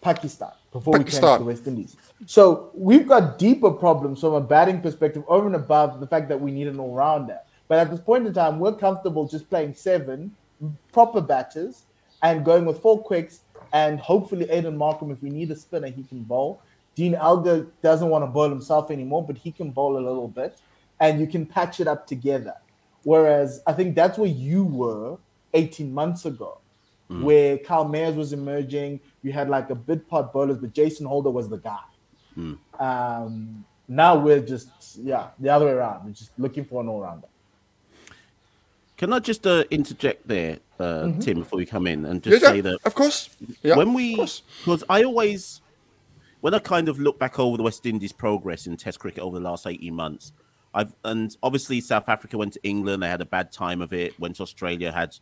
Pakistan 0.00 0.52
before 0.72 0.94
Pakistan. 0.94 1.22
we 1.22 1.28
came 1.28 1.38
to 1.38 1.44
the 1.44 1.50
West 1.50 1.66
Indies. 1.66 1.96
So 2.26 2.70
we've 2.74 3.06
got 3.06 3.38
deeper 3.38 3.70
problems 3.70 4.20
from 4.20 4.34
a 4.34 4.40
batting 4.40 4.80
perspective 4.80 5.24
over 5.28 5.46
and 5.46 5.56
above 5.56 6.00
the 6.00 6.06
fact 6.06 6.28
that 6.28 6.40
we 6.40 6.50
need 6.50 6.66
an 6.66 6.78
all 6.78 6.94
rounder. 6.94 7.38
But 7.68 7.78
at 7.78 7.90
this 7.90 8.00
point 8.00 8.26
in 8.26 8.32
time, 8.32 8.58
we're 8.58 8.74
comfortable 8.74 9.28
just 9.28 9.48
playing 9.50 9.74
seven 9.74 10.34
proper 10.92 11.20
batters 11.20 11.84
and 12.22 12.44
going 12.44 12.64
with 12.64 12.80
four 12.80 13.02
quicks 13.02 13.40
and 13.72 14.00
hopefully 14.00 14.46
Aiden 14.46 14.76
Markram, 14.76 15.12
if 15.12 15.22
we 15.22 15.30
need 15.30 15.50
a 15.50 15.56
spinner, 15.56 15.88
he 15.88 16.02
can 16.02 16.22
bowl. 16.22 16.62
Dean 16.94 17.14
Elgar 17.14 17.66
doesn't 17.82 18.08
want 18.08 18.22
to 18.22 18.26
bowl 18.26 18.48
himself 18.48 18.90
anymore, 18.90 19.24
but 19.24 19.36
he 19.36 19.52
can 19.52 19.70
bowl 19.70 19.96
a 19.96 20.00
little 20.00 20.28
bit, 20.28 20.58
and 21.00 21.20
you 21.20 21.26
can 21.26 21.46
patch 21.46 21.80
it 21.80 21.86
up 21.86 22.06
together. 22.06 22.54
Whereas 23.08 23.62
I 23.66 23.72
think 23.72 23.94
that's 23.94 24.18
where 24.18 24.28
you 24.28 24.64
were 24.64 25.16
18 25.54 25.94
months 25.94 26.26
ago, 26.26 26.58
mm. 27.10 27.22
where 27.22 27.56
Kyle 27.56 27.86
Mayers 27.86 28.14
was 28.14 28.34
emerging. 28.34 29.00
You 29.22 29.32
had 29.32 29.48
like 29.48 29.70
a 29.70 29.74
bit 29.74 30.06
part 30.10 30.30
bowlers, 30.30 30.58
but 30.58 30.74
Jason 30.74 31.06
Holder 31.06 31.30
was 31.30 31.48
the 31.48 31.56
guy. 31.56 31.88
Mm. 32.36 32.58
Um, 32.78 33.64
now 33.88 34.14
we're 34.14 34.42
just, 34.42 34.68
yeah, 34.98 35.28
the 35.38 35.48
other 35.48 35.64
way 35.64 35.72
around. 35.72 36.04
We're 36.04 36.12
just 36.12 36.32
looking 36.38 36.66
for 36.66 36.82
an 36.82 36.88
all 36.88 37.00
rounder. 37.00 37.28
Can 38.98 39.14
I 39.14 39.20
just 39.20 39.46
uh, 39.46 39.64
interject 39.70 40.28
there, 40.28 40.58
uh, 40.78 41.04
mm-hmm. 41.04 41.20
Tim, 41.20 41.38
before 41.38 41.56
we 41.56 41.64
come 41.64 41.86
in 41.86 42.04
and 42.04 42.22
just 42.22 42.42
yeah, 42.42 42.50
say 42.50 42.60
that? 42.60 42.78
Of 42.84 42.94
course. 42.94 43.30
Yeah, 43.62 43.76
when 43.76 43.94
we, 43.94 44.16
because 44.16 44.84
I 44.90 45.02
always, 45.04 45.62
when 46.42 46.52
I 46.52 46.58
kind 46.58 46.90
of 46.90 47.00
look 47.00 47.18
back 47.18 47.38
over 47.38 47.56
the 47.56 47.62
West 47.62 47.86
Indies' 47.86 48.12
progress 48.12 48.66
in 48.66 48.76
Test 48.76 48.98
cricket 48.98 49.22
over 49.22 49.38
the 49.38 49.44
last 49.44 49.66
18 49.66 49.94
months, 49.94 50.34
I've 50.74 50.94
and 51.04 51.36
obviously 51.42 51.80
South 51.80 52.08
Africa 52.08 52.36
went 52.38 52.52
to 52.54 52.60
England. 52.62 53.02
They 53.02 53.08
had 53.08 53.20
a 53.20 53.26
bad 53.26 53.52
time 53.52 53.80
of 53.80 53.92
it. 53.92 54.18
Went 54.20 54.36
to 54.36 54.42
Australia. 54.42 54.92
Had 54.92 55.16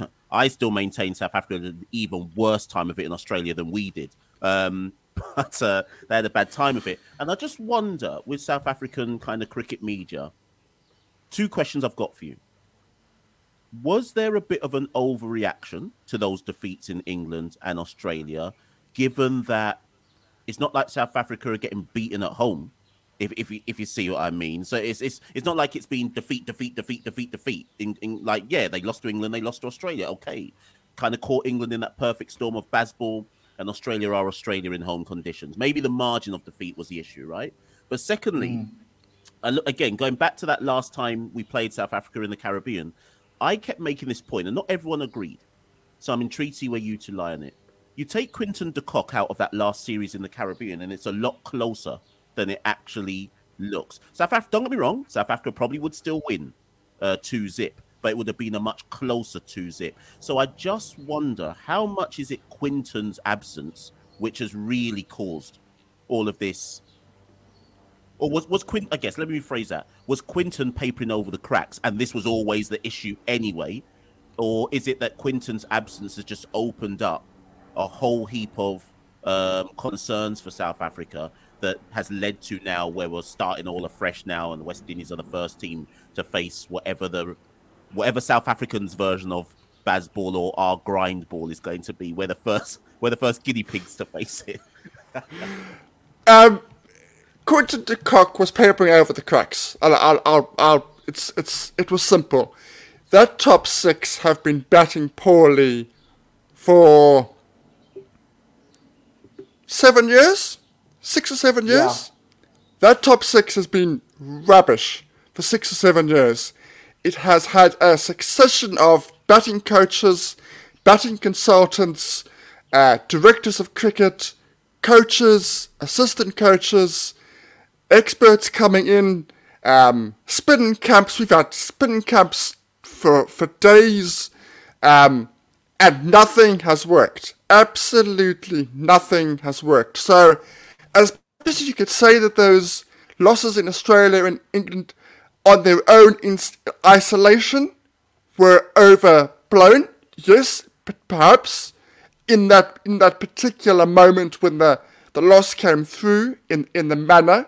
I 0.30 0.48
still 0.48 0.70
maintain 0.70 1.14
South 1.14 1.34
Africa 1.34 1.54
had 1.54 1.74
an 1.74 1.86
even 1.92 2.30
worse 2.34 2.66
time 2.66 2.90
of 2.90 2.98
it 2.98 3.06
in 3.06 3.12
Australia 3.12 3.54
than 3.54 3.70
we 3.70 3.90
did. 3.90 4.10
Um, 4.42 4.92
but 5.36 5.60
uh, 5.62 5.82
they 6.08 6.16
had 6.16 6.24
a 6.24 6.30
bad 6.30 6.50
time 6.50 6.76
of 6.76 6.86
it. 6.86 7.00
And 7.18 7.30
I 7.30 7.34
just 7.34 7.58
wonder 7.58 8.18
with 8.24 8.40
South 8.40 8.66
African 8.66 9.18
kind 9.18 9.42
of 9.42 9.48
cricket 9.48 9.82
media, 9.82 10.32
two 11.30 11.48
questions 11.48 11.84
I've 11.84 11.96
got 11.96 12.16
for 12.16 12.24
you. 12.24 12.36
Was 13.82 14.12
there 14.12 14.36
a 14.36 14.40
bit 14.40 14.62
of 14.62 14.74
an 14.74 14.88
overreaction 14.94 15.90
to 16.06 16.16
those 16.16 16.40
defeats 16.40 16.88
in 16.88 17.00
England 17.00 17.56
and 17.62 17.78
Australia, 17.78 18.52
given 18.94 19.42
that 19.42 19.82
it's 20.46 20.58
not 20.58 20.74
like 20.74 20.88
South 20.88 21.14
Africa 21.16 21.52
are 21.52 21.58
getting 21.58 21.86
beaten 21.92 22.22
at 22.22 22.32
home? 22.32 22.70
If 23.18 23.32
if 23.36 23.50
you, 23.50 23.60
if 23.66 23.80
you 23.80 23.86
see 23.86 24.10
what 24.10 24.20
I 24.20 24.30
mean. 24.30 24.64
So 24.64 24.76
it's 24.76 25.00
it's 25.00 25.20
it's 25.34 25.44
not 25.44 25.56
like 25.56 25.74
it's 25.74 25.86
been 25.86 26.12
defeat, 26.12 26.46
defeat, 26.46 26.76
defeat, 26.76 27.04
defeat, 27.04 27.32
defeat. 27.32 27.66
In, 27.78 27.96
in 28.00 28.24
like 28.24 28.44
yeah, 28.48 28.68
they 28.68 28.80
lost 28.80 29.02
to 29.02 29.08
England, 29.08 29.34
they 29.34 29.40
lost 29.40 29.62
to 29.62 29.66
Australia. 29.66 30.06
Okay, 30.06 30.52
kind 30.96 31.14
of 31.14 31.20
caught 31.20 31.46
England 31.46 31.72
in 31.72 31.80
that 31.80 31.98
perfect 31.98 32.30
storm 32.30 32.54
of 32.56 32.70
Bazball, 32.70 33.26
and 33.58 33.68
Australia 33.68 34.12
are 34.12 34.28
Australia 34.28 34.70
in 34.70 34.80
home 34.80 35.04
conditions. 35.04 35.58
Maybe 35.58 35.80
the 35.80 35.88
margin 35.88 36.32
of 36.32 36.44
defeat 36.44 36.78
was 36.78 36.88
the 36.88 37.00
issue, 37.00 37.26
right? 37.26 37.52
But 37.88 37.98
secondly, 38.00 38.68
mm. 39.42 39.54
look, 39.54 39.68
again 39.68 39.96
going 39.96 40.14
back 40.14 40.36
to 40.38 40.46
that 40.46 40.62
last 40.62 40.94
time 40.94 41.32
we 41.34 41.42
played 41.42 41.72
South 41.74 41.92
Africa 41.92 42.22
in 42.22 42.30
the 42.30 42.36
Caribbean, 42.36 42.92
I 43.40 43.56
kept 43.56 43.80
making 43.80 44.08
this 44.08 44.20
point, 44.20 44.46
and 44.46 44.54
not 44.54 44.66
everyone 44.68 45.02
agreed. 45.02 45.40
So 45.98 46.12
I'm 46.12 46.20
intrigued 46.20 46.52
to 46.52 46.58
see 46.58 46.68
where 46.68 46.80
you 46.80 46.96
two 46.96 47.12
lie 47.12 47.32
on 47.32 47.42
it. 47.42 47.54
You 47.96 48.04
take 48.04 48.30
Quinton 48.30 48.70
de 48.70 48.80
Kock 48.80 49.12
out 49.14 49.28
of 49.28 49.38
that 49.38 49.52
last 49.52 49.84
series 49.84 50.14
in 50.14 50.22
the 50.22 50.28
Caribbean, 50.28 50.82
and 50.82 50.92
it's 50.92 51.06
a 51.06 51.12
lot 51.12 51.42
closer 51.42 51.98
than 52.38 52.50
it 52.50 52.60
actually 52.64 53.30
looks. 53.58 53.98
South 54.12 54.32
Africa, 54.32 54.48
don't 54.52 54.62
get 54.62 54.70
me 54.70 54.76
wrong, 54.76 55.04
South 55.08 55.28
Africa 55.28 55.50
probably 55.50 55.80
would 55.80 55.94
still 55.94 56.22
win 56.28 56.54
uh, 57.02 57.16
two 57.20 57.48
zip, 57.48 57.80
but 58.00 58.10
it 58.10 58.16
would 58.16 58.28
have 58.28 58.38
been 58.38 58.54
a 58.54 58.60
much 58.60 58.88
closer 58.90 59.40
two 59.40 59.72
zip. 59.72 59.96
So 60.20 60.38
I 60.38 60.46
just 60.46 60.98
wonder 61.00 61.56
how 61.64 61.84
much 61.84 62.20
is 62.20 62.30
it 62.30 62.40
Quinton's 62.48 63.18
absence 63.26 63.90
which 64.18 64.38
has 64.38 64.54
really 64.54 65.02
caused 65.02 65.58
all 66.06 66.28
of 66.28 66.38
this? 66.38 66.82
Or 68.18 68.30
was 68.30 68.48
was 68.48 68.62
Quint? 68.62 68.88
I 68.92 68.96
guess 68.96 69.18
let 69.18 69.28
me 69.28 69.40
rephrase 69.40 69.68
that. 69.68 69.88
Was 70.06 70.20
Quinton 70.20 70.72
papering 70.72 71.10
over 71.10 71.30
the 71.30 71.38
cracks, 71.38 71.80
and 71.84 71.98
this 71.98 72.14
was 72.14 72.26
always 72.26 72.68
the 72.68 72.84
issue 72.86 73.16
anyway, 73.28 73.82
or 74.38 74.68
is 74.72 74.88
it 74.88 75.00
that 75.00 75.16
Quinton's 75.16 75.64
absence 75.70 76.16
has 76.16 76.24
just 76.24 76.46
opened 76.54 77.02
up 77.02 77.24
a 77.76 77.86
whole 77.86 78.26
heap 78.26 78.50
of 78.58 78.84
um, 79.24 79.68
concerns 79.76 80.40
for 80.40 80.50
South 80.50 80.80
Africa 80.80 81.30
that 81.60 81.78
has 81.90 82.10
led 82.10 82.40
to 82.42 82.60
now 82.64 82.88
where 82.88 83.08
we're 83.08 83.22
starting 83.22 83.66
all 83.66 83.84
afresh 83.84 84.26
now, 84.26 84.52
and 84.52 84.60
the 84.60 84.64
West 84.64 84.84
Indies 84.88 85.12
are 85.12 85.16
the 85.16 85.24
first 85.24 85.60
team 85.60 85.86
to 86.14 86.24
face 86.24 86.66
whatever 86.68 87.08
the 87.08 87.36
whatever 87.92 88.20
South 88.20 88.48
Africans' 88.48 88.94
version 88.94 89.32
of 89.32 89.54
Bazball 89.86 90.34
or 90.34 90.52
our 90.58 90.80
grind 90.84 91.28
ball 91.28 91.50
is 91.50 91.60
going 91.60 91.82
to 91.82 91.92
be. 91.92 92.12
We're 92.12 92.26
the 92.26 92.34
first 92.34 92.80
we're 93.00 93.10
the 93.10 93.16
first 93.16 93.42
guinea 93.42 93.62
pigs 93.62 93.94
to 93.96 94.04
face 94.04 94.44
it. 94.46 94.60
um, 96.26 96.60
Quinton 97.44 97.84
de 97.84 97.96
Kock 97.96 98.38
was 98.38 98.50
papering 98.50 98.92
over 98.92 99.12
the 99.12 99.22
cracks. 99.22 99.76
I'll, 99.80 100.20
I'll, 100.26 100.52
I'll, 100.58 100.90
it's, 101.06 101.32
it's, 101.34 101.72
it 101.78 101.90
was 101.90 102.02
simple. 102.02 102.54
that 103.08 103.38
top 103.38 103.66
six 103.66 104.18
have 104.18 104.42
been 104.42 104.66
batting 104.68 105.08
poorly 105.08 105.90
for 106.52 107.30
seven 109.66 110.08
years, 110.08 110.58
six 111.08 111.32
or 111.32 111.36
seven 111.36 111.66
years. 111.66 112.12
That 112.80 113.02
top 113.02 113.24
six 113.24 113.54
has 113.54 113.66
been 113.66 114.02
rubbish 114.20 115.06
for 115.34 115.42
six 115.42 115.72
or 115.72 115.74
seven 115.74 116.08
years. 116.08 116.52
It 117.02 117.16
has 117.16 117.46
had 117.46 117.76
a 117.80 117.96
succession 117.96 118.76
of 118.78 119.10
batting 119.26 119.62
coaches, 119.62 120.36
batting 120.84 121.16
consultants, 121.18 122.24
uh, 122.72 122.98
directors 123.08 123.58
of 123.58 123.72
cricket, 123.74 124.34
coaches, 124.82 125.70
assistant 125.80 126.36
coaches, 126.36 127.14
experts 127.90 128.50
coming 128.50 128.86
in, 128.86 129.26
um, 129.64 130.14
spin 130.26 130.74
camps. 130.74 131.18
We've 131.18 131.30
had 131.30 131.54
spin 131.54 132.02
camps 132.02 132.56
for 132.82 133.26
for 133.26 133.46
days, 133.60 134.30
um, 134.82 135.30
and 135.80 136.04
nothing 136.04 136.60
has 136.60 136.86
worked. 136.86 137.34
Absolutely 137.48 138.68
nothing 138.74 139.38
has 139.38 139.62
worked. 139.62 139.96
So, 139.96 140.38
as 140.98 141.12
much 141.12 141.48
as 141.48 141.68
you 141.68 141.74
could 141.74 141.88
say 141.88 142.18
that 142.18 142.36
those 142.36 142.84
losses 143.18 143.56
in 143.56 143.68
Australia 143.68 144.24
and 144.24 144.40
England 144.52 144.94
on 145.46 145.62
their 145.62 145.82
own 145.88 146.16
in 146.22 146.38
isolation 146.84 147.72
were 148.36 148.70
overblown, 148.76 149.88
yes, 150.16 150.68
perhaps 151.08 151.72
in 152.26 152.48
that 152.48 152.78
in 152.84 152.98
that 152.98 153.20
particular 153.20 153.86
moment 153.86 154.42
when 154.42 154.58
the, 154.58 154.80
the 155.12 155.22
loss 155.22 155.54
came 155.54 155.84
through 155.84 156.36
in, 156.48 156.68
in 156.74 156.88
the 156.88 156.96
manner. 156.96 157.46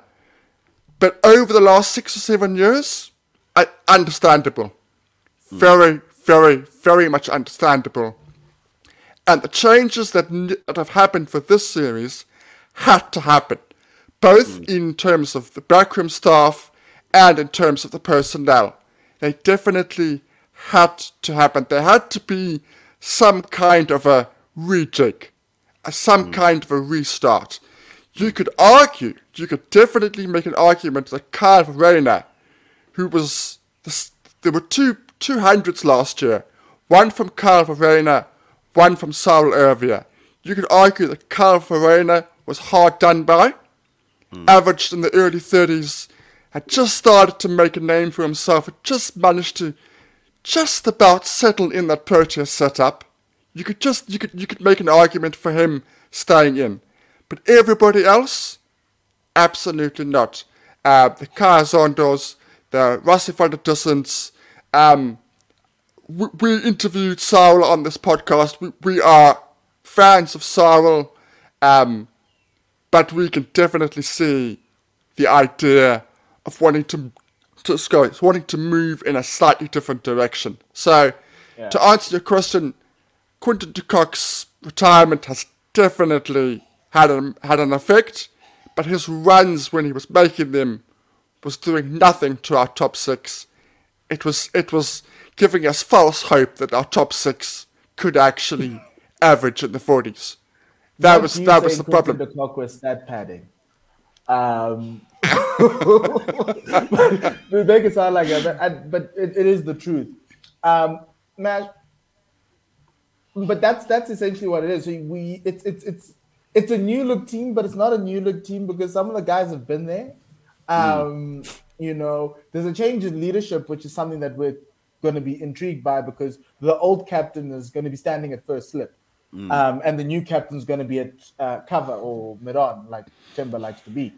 But 0.99 1.19
over 1.25 1.53
the 1.53 1.61
last 1.61 1.93
six 1.93 2.17
or 2.17 2.21
seven 2.21 2.57
years, 2.57 3.11
I, 3.57 3.67
understandable. 3.89 4.73
Hmm. 5.49 5.59
Very, 5.59 6.01
very, 6.25 6.57
very 6.57 7.09
much 7.09 7.29
understandable. 7.29 8.17
And 9.27 9.43
the 9.43 9.49
changes 9.49 10.13
that, 10.13 10.29
that 10.67 10.77
have 10.77 10.91
happened 10.91 11.31
for 11.31 11.41
this 11.41 11.69
series 11.69 12.27
had 12.75 13.11
to 13.13 13.21
happen, 13.21 13.59
both 14.21 14.61
mm. 14.61 14.69
in 14.69 14.95
terms 14.95 15.35
of 15.35 15.55
the 15.55 15.61
backroom 15.61 16.09
staff 16.09 16.71
and 17.13 17.39
in 17.39 17.49
terms 17.49 17.85
of 17.85 17.91
the 17.91 18.01
personnel. 18.01 18.77
They 19.19 19.35
definitely 19.35 20.23
had 20.71 20.99
to 21.23 21.35
happen. 21.35 21.67
There 21.69 21.83
had 21.83 22.11
to 22.13 22.21
be 22.21 22.63
some 23.01 23.43
kind 23.43 23.91
of 23.91 24.07
a 24.07 24.29
rejig, 24.57 25.29
some 25.91 26.27
mm. 26.27 26.33
kind 26.33 26.65
of 26.65 26.71
a 26.71 26.81
restart. 26.81 27.61
You 28.15 28.33
could 28.33 28.49
argue, 28.59 29.15
you 29.35 29.47
could 29.47 29.69
definitely 29.71 30.27
make 30.27 30.47
an 30.47 30.55
argument 30.55 31.09
that 31.11 31.33
Kyle 31.33 31.65
Verreynne, 31.65 32.25
who 32.93 33.09
was, 33.09 33.59
there 34.43 34.53
were 34.53 34.61
two 34.61 34.97
two 35.21 35.39
hundreds 35.41 35.85
last 35.85 36.23
year, 36.23 36.45
one 36.89 37.11
from 37.11 37.29
Kyle 37.29 37.65
Verreynne, 37.65 38.25
one 38.75 38.97
from 38.97 39.13
Sarel 39.13 39.53
Erwee. 39.53 40.05
You 40.43 40.55
could 40.55 40.67
argue 40.71 41.07
that 41.09 41.29
Kyle 41.29 41.61
Verreynne 41.61 42.27
was 42.51 42.59
hard 42.59 42.99
done 42.99 43.23
by, 43.23 43.55
averaged 44.49 44.93
in 44.93 45.03
the 45.03 45.15
early 45.15 45.39
30s, 45.39 46.09
had 46.51 46.67
just 46.67 46.97
started 46.97 47.39
to 47.39 47.49
make 47.49 47.77
a 47.77 47.81
name 47.81 48.11
for 48.11 48.23
himself, 48.23 48.67
had 48.67 48.83
just 48.83 49.17
managed 49.17 49.57
to 49.59 49.73
just 50.43 50.85
about 50.89 51.25
settle 51.25 51.71
in 51.71 51.87
that 51.87 52.07
Proteas 52.07 52.49
setup. 52.49 53.05
You 53.55 53.63
could 53.63 53.79
just 53.79 54.11
you 54.11 54.19
could 54.19 54.33
you 54.35 54.49
could 54.49 54.61
make 54.61 54.81
an 54.81 54.89
argument 54.89 55.37
for 55.37 55.53
him 55.53 55.85
staying 56.11 56.57
in, 56.57 56.81
but 57.29 57.39
everybody 57.49 58.05
else, 58.05 58.59
absolutely 59.37 60.05
not. 60.05 60.43
Uh, 60.85 61.09
the 61.11 61.29
Khaya 61.29 61.63
Zondos, 61.63 62.35
the 62.73 63.01
Rossi 63.05 63.31
van 63.31 63.51
der 63.51 63.59
Dussens, 63.59 64.33
um, 64.75 65.19
we, 66.09 66.27
we 66.41 66.63
interviewed 66.65 67.19
Sarel 67.19 67.63
on 67.63 67.85
this 67.85 67.97
podcast. 67.97 68.61
We, 68.61 68.73
we 68.83 69.01
are 69.01 69.41
fans 69.85 70.35
of 70.35 70.41
Sarel, 70.41 71.11
um, 71.63 72.09
but 72.91 73.13
we 73.13 73.29
can 73.29 73.47
definitely 73.53 74.03
see 74.03 74.59
the 75.17 75.27
idea 75.27 76.05
of 76.47 76.61
wanting 76.61 76.85
to 76.85 77.13
to 77.65 77.79
go, 77.91 78.11
wanting 78.23 78.45
to 78.45 78.57
move 78.57 79.03
in 79.05 79.17
a 79.17 79.23
slightly 79.23 79.69
different 79.69 80.03
direction. 80.03 80.57
So, 80.73 81.13
to 81.69 81.83
answer 81.83 82.13
your 82.13 82.21
question, 82.21 82.73
Quinton 83.41 83.73
de 83.73 83.83
Kock's 83.83 84.47
retirement 84.63 85.27
has 85.27 85.45
definitely 85.75 86.65
had 86.91 87.11
an, 87.11 87.37
had 87.43 87.61
an 87.61 87.73
effect, 87.73 88.29
but 88.77 88.87
his 88.87 89.09
runs 89.09 89.73
when 89.73 89.85
he 89.85 89.93
was 89.93 90.09
making 90.09 90.53
them 90.53 90.83
was 91.45 91.57
doing 91.57 91.99
nothing 91.99 92.39
to 92.39 92.57
our 92.57 92.69
top 92.69 92.97
six. 92.97 93.47
It 94.09 94.25
was 94.25 94.51
it 94.55 94.73
was 94.73 95.03
giving 95.37 95.67
us 95.67 95.83
false 95.83 96.23
hope 96.23 96.57
that 96.57 96.73
our 96.73 96.85
top 96.85 97.13
six 97.13 97.67
could 97.97 98.17
actually 98.17 98.83
average 99.23 99.63
in 99.63 99.73
the 99.73 99.79
forties. 99.79 100.37
That 101.01 101.21
was 101.23 101.35
that 101.47 101.63
was 101.63 101.77
the 101.79 101.85
problem. 101.85 102.17
De 102.19 102.27
Kock 102.27 102.57
was 102.57 102.75
stat 102.75 103.07
padding. 103.07 103.49
Um, 104.29 105.01
we 107.51 107.65
make 107.65 107.85
it 107.85 107.95
sound 107.95 108.15
like 108.15 108.29
that, 108.29 108.45
but, 108.45 108.61
I- 108.61 108.69
but 108.69 109.13
it, 109.17 109.37
it 109.37 109.47
is 109.47 109.65
the 109.65 109.75
truth. 109.75 110.09
Um, 110.63 111.01
man, 111.37 111.69
but 113.35 113.61
that's 113.61 113.87
that's 113.87 114.11
essentially 114.11 114.49
what 114.49 114.65
it 114.65 114.71
is. 114.71 114.85
So 114.85 114.93
we 115.03 115.43
it's 115.45 115.65
it's 115.65 115.85
it's 115.85 116.13
it's 116.55 116.71
a 116.71 116.79
new 116.79 117.05
look 117.05 117.27
team, 117.27 117.55
but 117.55 117.65
it's 117.65 117.75
not 117.75 117.93
a 117.93 117.99
new 117.99 118.21
look 118.21 118.45
team 118.45 118.67
because 118.67 118.93
some 118.93 119.09
of 119.09 119.15
the 119.17 119.23
guys 119.23 119.51
have 119.51 119.67
been 119.67 119.87
there. 119.87 120.15
Um, 120.69 121.43
You 121.79 121.95
know, 121.95 122.37
there's 122.53 122.67
a 122.67 122.75
change 122.75 123.07
in 123.07 123.21
leadership, 123.21 123.69
which 123.71 123.87
is 123.87 123.93
something 123.95 124.21
that 124.21 124.37
we're 124.37 124.59
going 125.01 125.15
to 125.15 125.21
be 125.23 125.41
intrigued 125.43 125.83
by 125.83 126.03
because 126.03 126.39
the 126.61 126.77
old 126.79 127.09
captain 127.09 127.51
is 127.53 127.71
going 127.71 127.85
to 127.85 127.91
be 127.91 127.97
standing 127.97 128.35
at 128.35 128.45
first 128.45 128.71
slip, 128.71 128.95
um, 129.33 129.81
and 129.85 129.99
the 129.99 130.05
new 130.05 130.23
captain 130.23 130.59
is 130.59 130.65
going 130.65 130.81
to 130.81 130.85
be 130.85 131.01
at 131.01 131.13
uh, 131.39 131.61
cover 131.61 131.93
or 131.93 132.37
mid 132.41 132.57
on, 132.57 132.87
like 132.89 133.07
Temba 133.37 133.61
likes 133.61 133.81
to 133.83 133.91
be. 133.91 134.13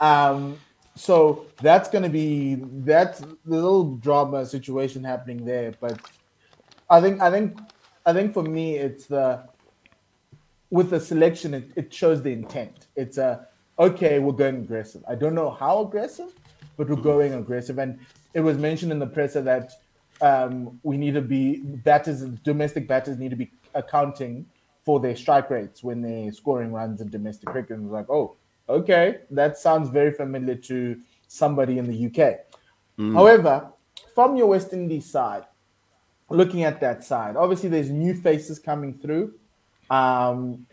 Um, 0.00 0.58
so 0.94 1.46
that's 1.60 1.88
going 1.88 2.04
to 2.04 2.08
be 2.08 2.56
that's 2.84 3.20
the 3.20 3.36
little 3.46 3.96
drama 3.96 4.46
situation 4.46 5.04
happening 5.04 5.44
there, 5.44 5.74
but 5.80 6.00
I 6.88 7.00
think 7.00 7.20
I 7.20 7.30
think 7.30 7.58
I 8.06 8.12
think 8.12 8.32
for 8.32 8.42
me 8.42 8.76
it's 8.76 9.06
the 9.06 9.44
with 10.70 10.90
the 10.90 11.00
selection 11.00 11.54
it, 11.54 11.70
it 11.76 11.92
shows 11.92 12.22
the 12.22 12.32
intent. 12.32 12.86
It's 12.96 13.18
a 13.18 13.46
okay, 13.78 14.18
we're 14.18 14.32
going 14.32 14.56
aggressive. 14.56 15.04
I 15.08 15.14
don't 15.14 15.34
know 15.34 15.50
how 15.50 15.82
aggressive, 15.82 16.32
but 16.76 16.88
we're 16.88 16.96
going 16.96 17.34
aggressive. 17.34 17.78
And 17.78 17.98
it 18.32 18.40
was 18.40 18.56
mentioned 18.56 18.92
in 18.92 18.98
the 18.98 19.06
presser 19.06 19.42
that 19.42 19.72
um, 20.20 20.78
we 20.82 20.96
need 20.96 21.14
to 21.14 21.20
be 21.20 21.58
batters, 21.58 22.22
domestic 22.22 22.86
batters 22.86 23.18
need 23.18 23.30
to 23.30 23.36
be 23.36 23.50
accounting 23.74 24.46
for 24.84 25.00
their 25.00 25.16
strike 25.16 25.50
rates 25.50 25.82
when 25.82 26.02
they're 26.02 26.30
scoring 26.32 26.72
runs 26.72 27.00
in 27.00 27.08
domestic 27.08 27.48
cricket. 27.48 27.78
And 27.78 27.90
like, 27.90 28.08
oh, 28.10 28.36
okay, 28.68 29.20
that 29.30 29.58
sounds 29.58 29.88
very 29.88 30.12
familiar 30.12 30.54
to 30.56 31.00
somebody 31.26 31.78
in 31.78 31.86
the 31.86 32.06
UK. 32.06 32.40
However, 33.14 33.70
from 34.14 34.36
your 34.36 34.46
West 34.48 34.72
Indies 34.72 35.06
side, 35.10 35.44
looking 36.28 36.64
at 36.64 36.80
that 36.80 37.02
side, 37.02 37.36
obviously 37.36 37.68
there's 37.68 37.90
new 37.90 38.14
faces 38.14 38.58
coming 38.58 38.94
through. 38.94 39.34
Um, 39.90 40.66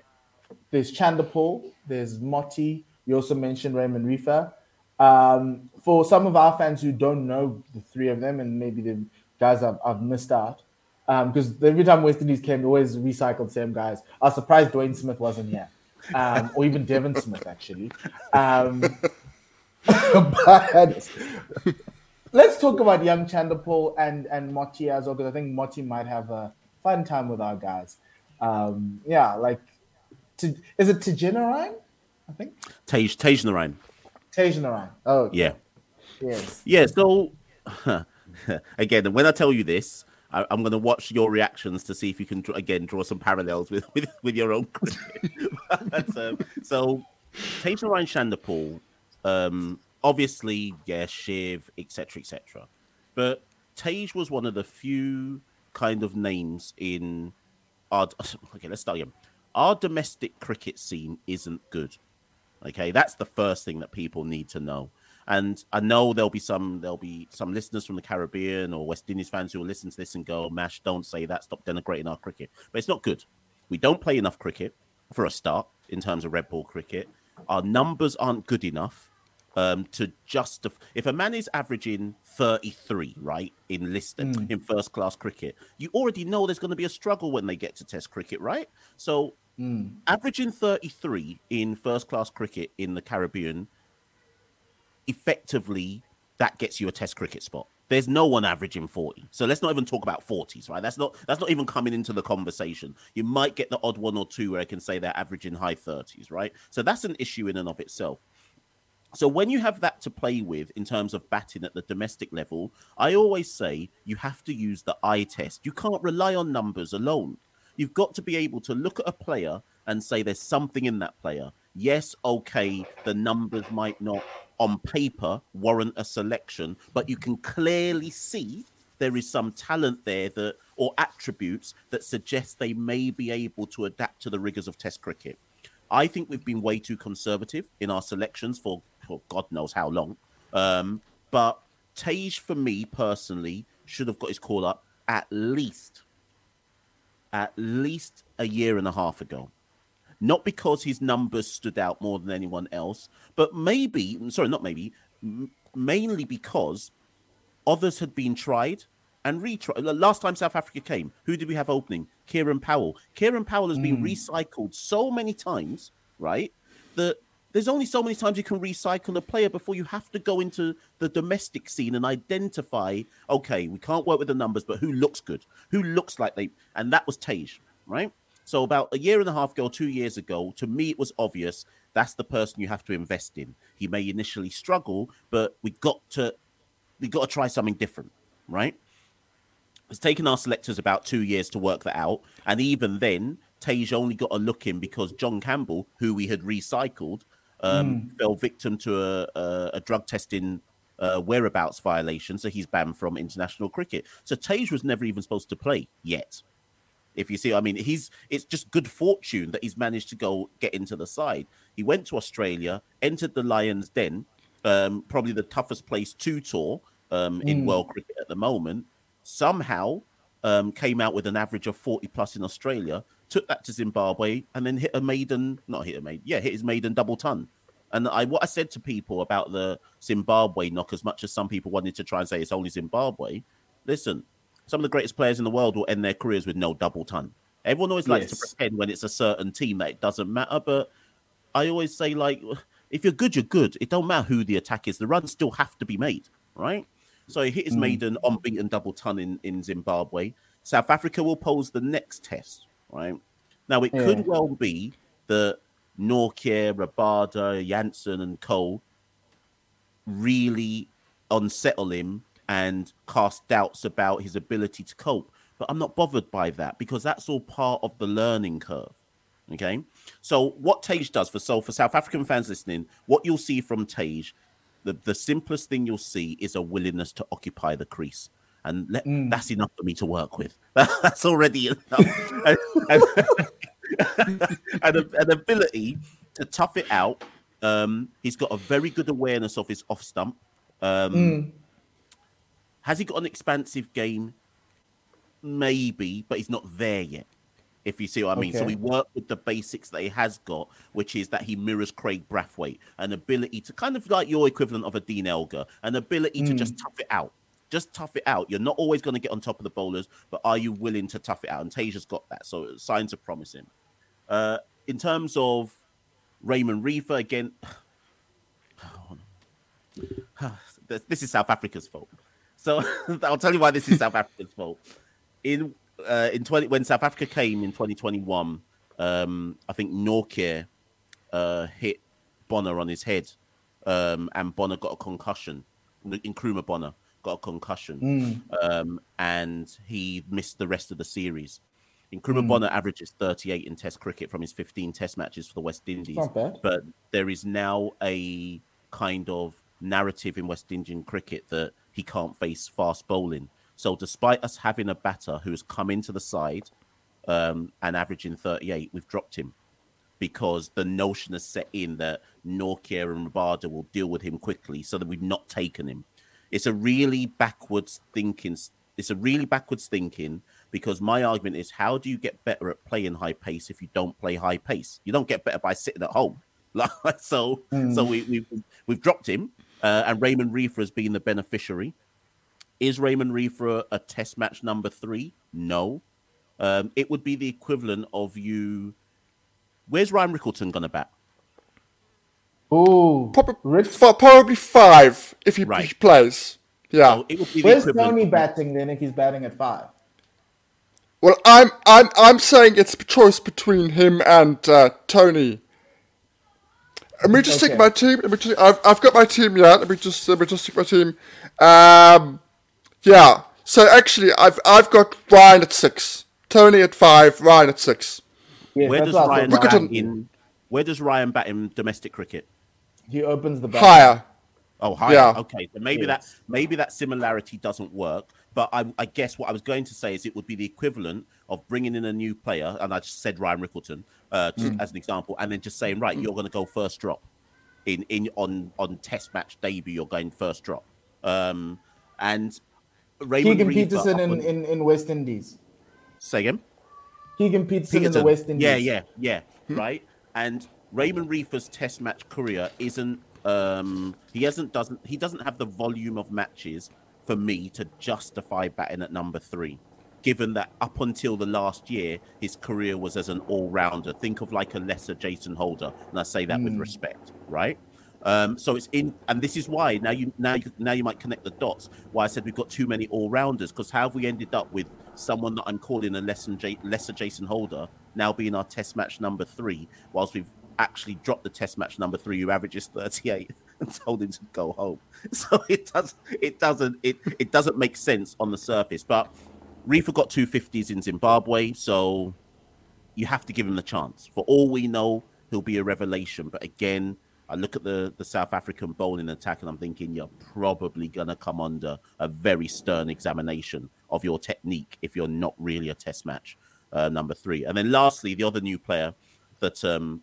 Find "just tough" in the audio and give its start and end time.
306.54-307.00, 307.72-308.15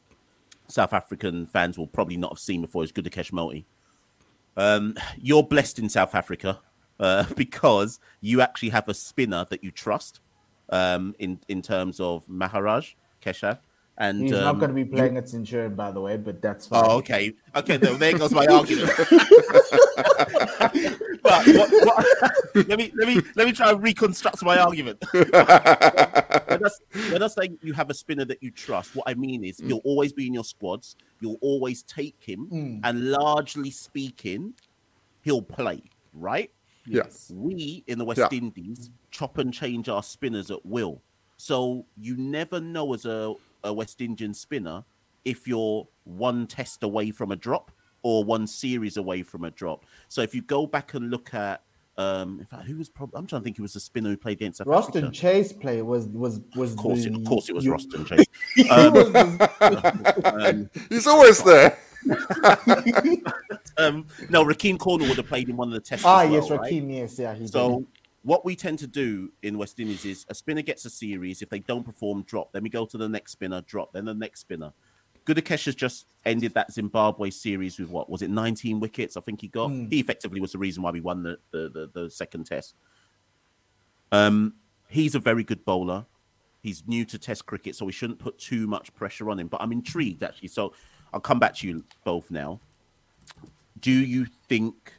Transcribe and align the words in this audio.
South 0.69 0.95
African 0.95 1.45
fans 1.45 1.77
will 1.77 1.87
probably 1.87 2.17
not 2.17 2.33
have 2.33 2.39
seen 2.39 2.63
before 2.63 2.83
is 2.83 2.93
Gudakesh 2.93 3.31
Motie. 3.31 3.67
Um, 4.57 4.95
you're 5.19 5.43
blessed 5.43 5.79
in 5.79 5.91
South 5.91 6.15
Africa 6.15 6.61
uh, 7.01 7.25
because 7.37 8.01
you 8.21 8.41
actually 8.41 8.71
have 8.71 8.89
a 8.89 8.95
spinner 8.95 9.47
that 9.51 9.63
you 9.63 9.71
trust 9.71 10.21
um, 10.71 11.15
in, 11.19 11.41
in 11.49 11.63
terms 11.63 12.01
of 12.01 12.29
Maharaj 12.29 12.95
Keshav. 13.25 13.59
And 14.01 14.23
he's 14.23 14.33
um, 14.33 14.45
not 14.45 14.59
going 14.61 14.69
to 14.69 14.75
be 14.75 14.85
playing 14.85 15.17
at 15.17 15.29
Centurion, 15.29 15.75
by 15.75 15.91
the 15.91 16.01
way, 16.01 16.17
but 16.17 16.41
that's 16.41 16.69
fine. 16.69 16.85
Oh, 16.87 16.99
okay, 16.99 17.35
okay. 17.57 17.79
there 17.79 18.17
goes 18.17 18.31
my 18.31 18.47
argument. 18.51 18.93
but 21.21 21.47
what, 21.49 21.69
what, 21.69 22.07
let 22.69 22.79
me 22.79 22.93
let 22.95 23.09
me 23.09 23.21
let 23.35 23.47
me 23.49 23.53
try 23.53 23.71
and 23.71 23.83
reconstruct 23.83 24.45
my 24.45 24.57
argument. 24.57 25.03
when, 25.11 25.29
I, 25.35 26.71
when 27.11 27.25
I 27.25 27.27
say 27.27 27.51
you 27.61 27.73
have 27.73 27.91
a 27.91 27.95
spinner 27.95 28.25
that 28.27 28.41
you 28.41 28.53
trust, 28.53 28.95
what 28.95 29.09
I 29.09 29.15
mean 29.15 29.43
is 29.43 29.59
mm. 29.59 29.67
he'll 29.67 29.79
always 29.79 30.13
be 30.13 30.29
in 30.29 30.35
your 30.35 30.45
squads. 30.45 30.95
You'll 31.21 31.39
always 31.41 31.83
take 31.83 32.23
him, 32.23 32.47
mm. 32.53 32.81
and 32.85 33.11
largely 33.11 33.73
speaking, 33.73 34.55
he'll 35.23 35.43
play. 35.43 35.83
Right? 36.15 36.53
Yes. 36.97 37.33
We 37.35 37.85
in 37.87 37.99
the 37.99 38.05
West 38.05 38.21
yeah. 38.21 38.29
Indies 38.33 38.91
chop 39.11 39.39
and 39.39 39.53
change 39.53 39.89
our 39.89 40.03
spinners 40.03 40.51
at 40.51 40.65
will. 40.65 41.03
So 41.37 41.87
you 41.97 42.17
never 42.17 42.61
know 42.61 42.95
as 42.95 43.05
a 43.05 43.35
a 43.65 43.73
West 43.73 44.01
Indian 44.01 44.35
spinner 44.35 44.85
if 45.25 45.47
you're 45.47 45.87
one 46.05 46.47
test 46.47 46.83
away 46.83 47.11
from 47.11 47.33
a 47.33 47.37
drop 47.37 47.71
or 48.03 48.25
one 48.25 48.47
series 48.47 48.97
away 48.97 49.23
from 49.23 49.45
a 49.45 49.51
drop. 49.51 49.85
So 50.09 50.23
if 50.23 50.35
you 50.35 50.43
go 50.43 50.67
back 50.67 50.95
and 50.95 51.11
look 51.11 51.35
at 51.35 51.63
um, 51.99 52.39
in 52.39 52.47
fact, 52.47 52.63
who 52.63 52.77
was 52.77 52.89
probably? 52.89 53.19
I'm 53.19 53.27
trying 53.27 53.41
to 53.41 53.45
think. 53.45 53.57
Who 53.57 53.65
was 53.65 53.73
the 53.73 53.81
spinner 53.81 54.09
who 54.09 54.17
played 54.17 54.37
against 54.37 54.59
South 54.59 54.69
Roston 54.69 54.89
Africa. 54.89 55.11
Chase 55.11 55.53
play 55.53 55.83
was 55.83 56.07
was 56.07 56.41
was. 56.55 56.71
Of 56.71 56.79
course, 56.79 57.03
the, 57.03 57.11
it, 57.11 57.17
of 57.17 57.25
course, 57.25 57.49
it 57.49 57.57
was 57.57 57.65
you, 57.65 57.73
Roston 57.73 58.07
Chase. 58.07 58.25
Um, 58.71 60.25
um, 60.47 60.71
He's 60.89 61.09
always 61.09 61.43
there. 61.43 61.77
um, 63.79 64.07
no, 64.31 64.45
Rahkeem 64.45 64.79
Cornwall 64.79 65.09
would 65.09 65.17
have 65.17 65.27
played 65.27 65.49
in 65.49 65.57
one 65.57 65.69
of 65.69 65.75
the 65.75 65.81
tests. 65.81 66.05
Ah, 66.05 66.25
well, 66.25 66.33
yes, 66.33 66.49
Rahkeem, 66.49 66.87
right? 66.87 66.97
yes, 66.97 67.19
yeah. 67.19 67.35
so 67.47 67.79
did 67.79 67.87
what 68.23 68.45
we 68.45 68.57
tend 68.57 68.79
to 68.81 68.87
do 68.87 69.33
in 69.43 69.57
West 69.57 69.79
Indies 69.81 70.05
is 70.05 70.27
a 70.29 70.35
spinner 70.35 70.63
gets 70.63 70.85
a 70.85 70.91
series. 70.91 71.41
If 71.41 71.49
they 71.49 71.61
don't 71.61 71.85
perform, 71.85 72.23
drop. 72.23 72.53
Then 72.53 72.63
we 72.63 72.69
go 72.69 72.85
to 72.85 72.99
the 72.99 73.09
next 73.09 73.33
spinner, 73.33 73.63
drop. 73.63 73.93
Then 73.93 74.05
the 74.05 74.15
next 74.15 74.41
spinner. 74.41 74.73
Gudakesh 75.25 75.67
has 75.67 75.75
just 75.75 76.07
ended 76.25 76.55
that 76.55 76.73
Zimbabwe 76.73 77.31
series 77.31 77.79
with 77.79 77.91
what 77.91 78.11
was 78.11 78.23
it, 78.23 78.31
19 78.31 78.81
wickets? 78.81 79.17
I 79.17 79.21
think 79.21 79.41
he 79.41 79.49
got. 79.49 79.71
Mm. 79.71 79.93
He 79.93 80.01
effectively 80.01 80.41
was 80.41 80.53
the 80.53 80.59
reason 80.59 80.83
why 80.83 80.91
we 80.91 81.01
won 81.01 81.23
the 81.23 81.39
the, 81.53 81.69
the, 81.69 82.03
the 82.03 82.11
second 82.11 82.45
test. 82.45 82.75
Um, 84.11 84.55
he's 84.89 85.15
a 85.15 85.19
very 85.19 85.45
good 85.45 85.65
bowler. 85.65 86.07
He's 86.63 86.83
new 86.87 87.05
to 87.05 87.19
Test 87.19 87.47
cricket, 87.47 87.77
so 87.77 87.87
we 87.87 87.93
shouldn't 87.93 88.19
put 88.19 88.39
too 88.39 88.67
much 88.67 88.93
pressure 88.95 89.31
on 89.31 89.39
him. 89.39 89.49
But 89.49 89.63
I'm 89.63 89.71
intrigued 89.71 90.23
actually. 90.23 90.49
So 90.49 90.75
I'll 91.13 91.21
come 91.21 91.39
back 91.39 91.55
to 91.57 91.69
you 91.69 91.85
both 92.05 92.31
now. 92.31 92.61
Do 93.81 93.93
you 93.93 94.27
think 94.49 94.95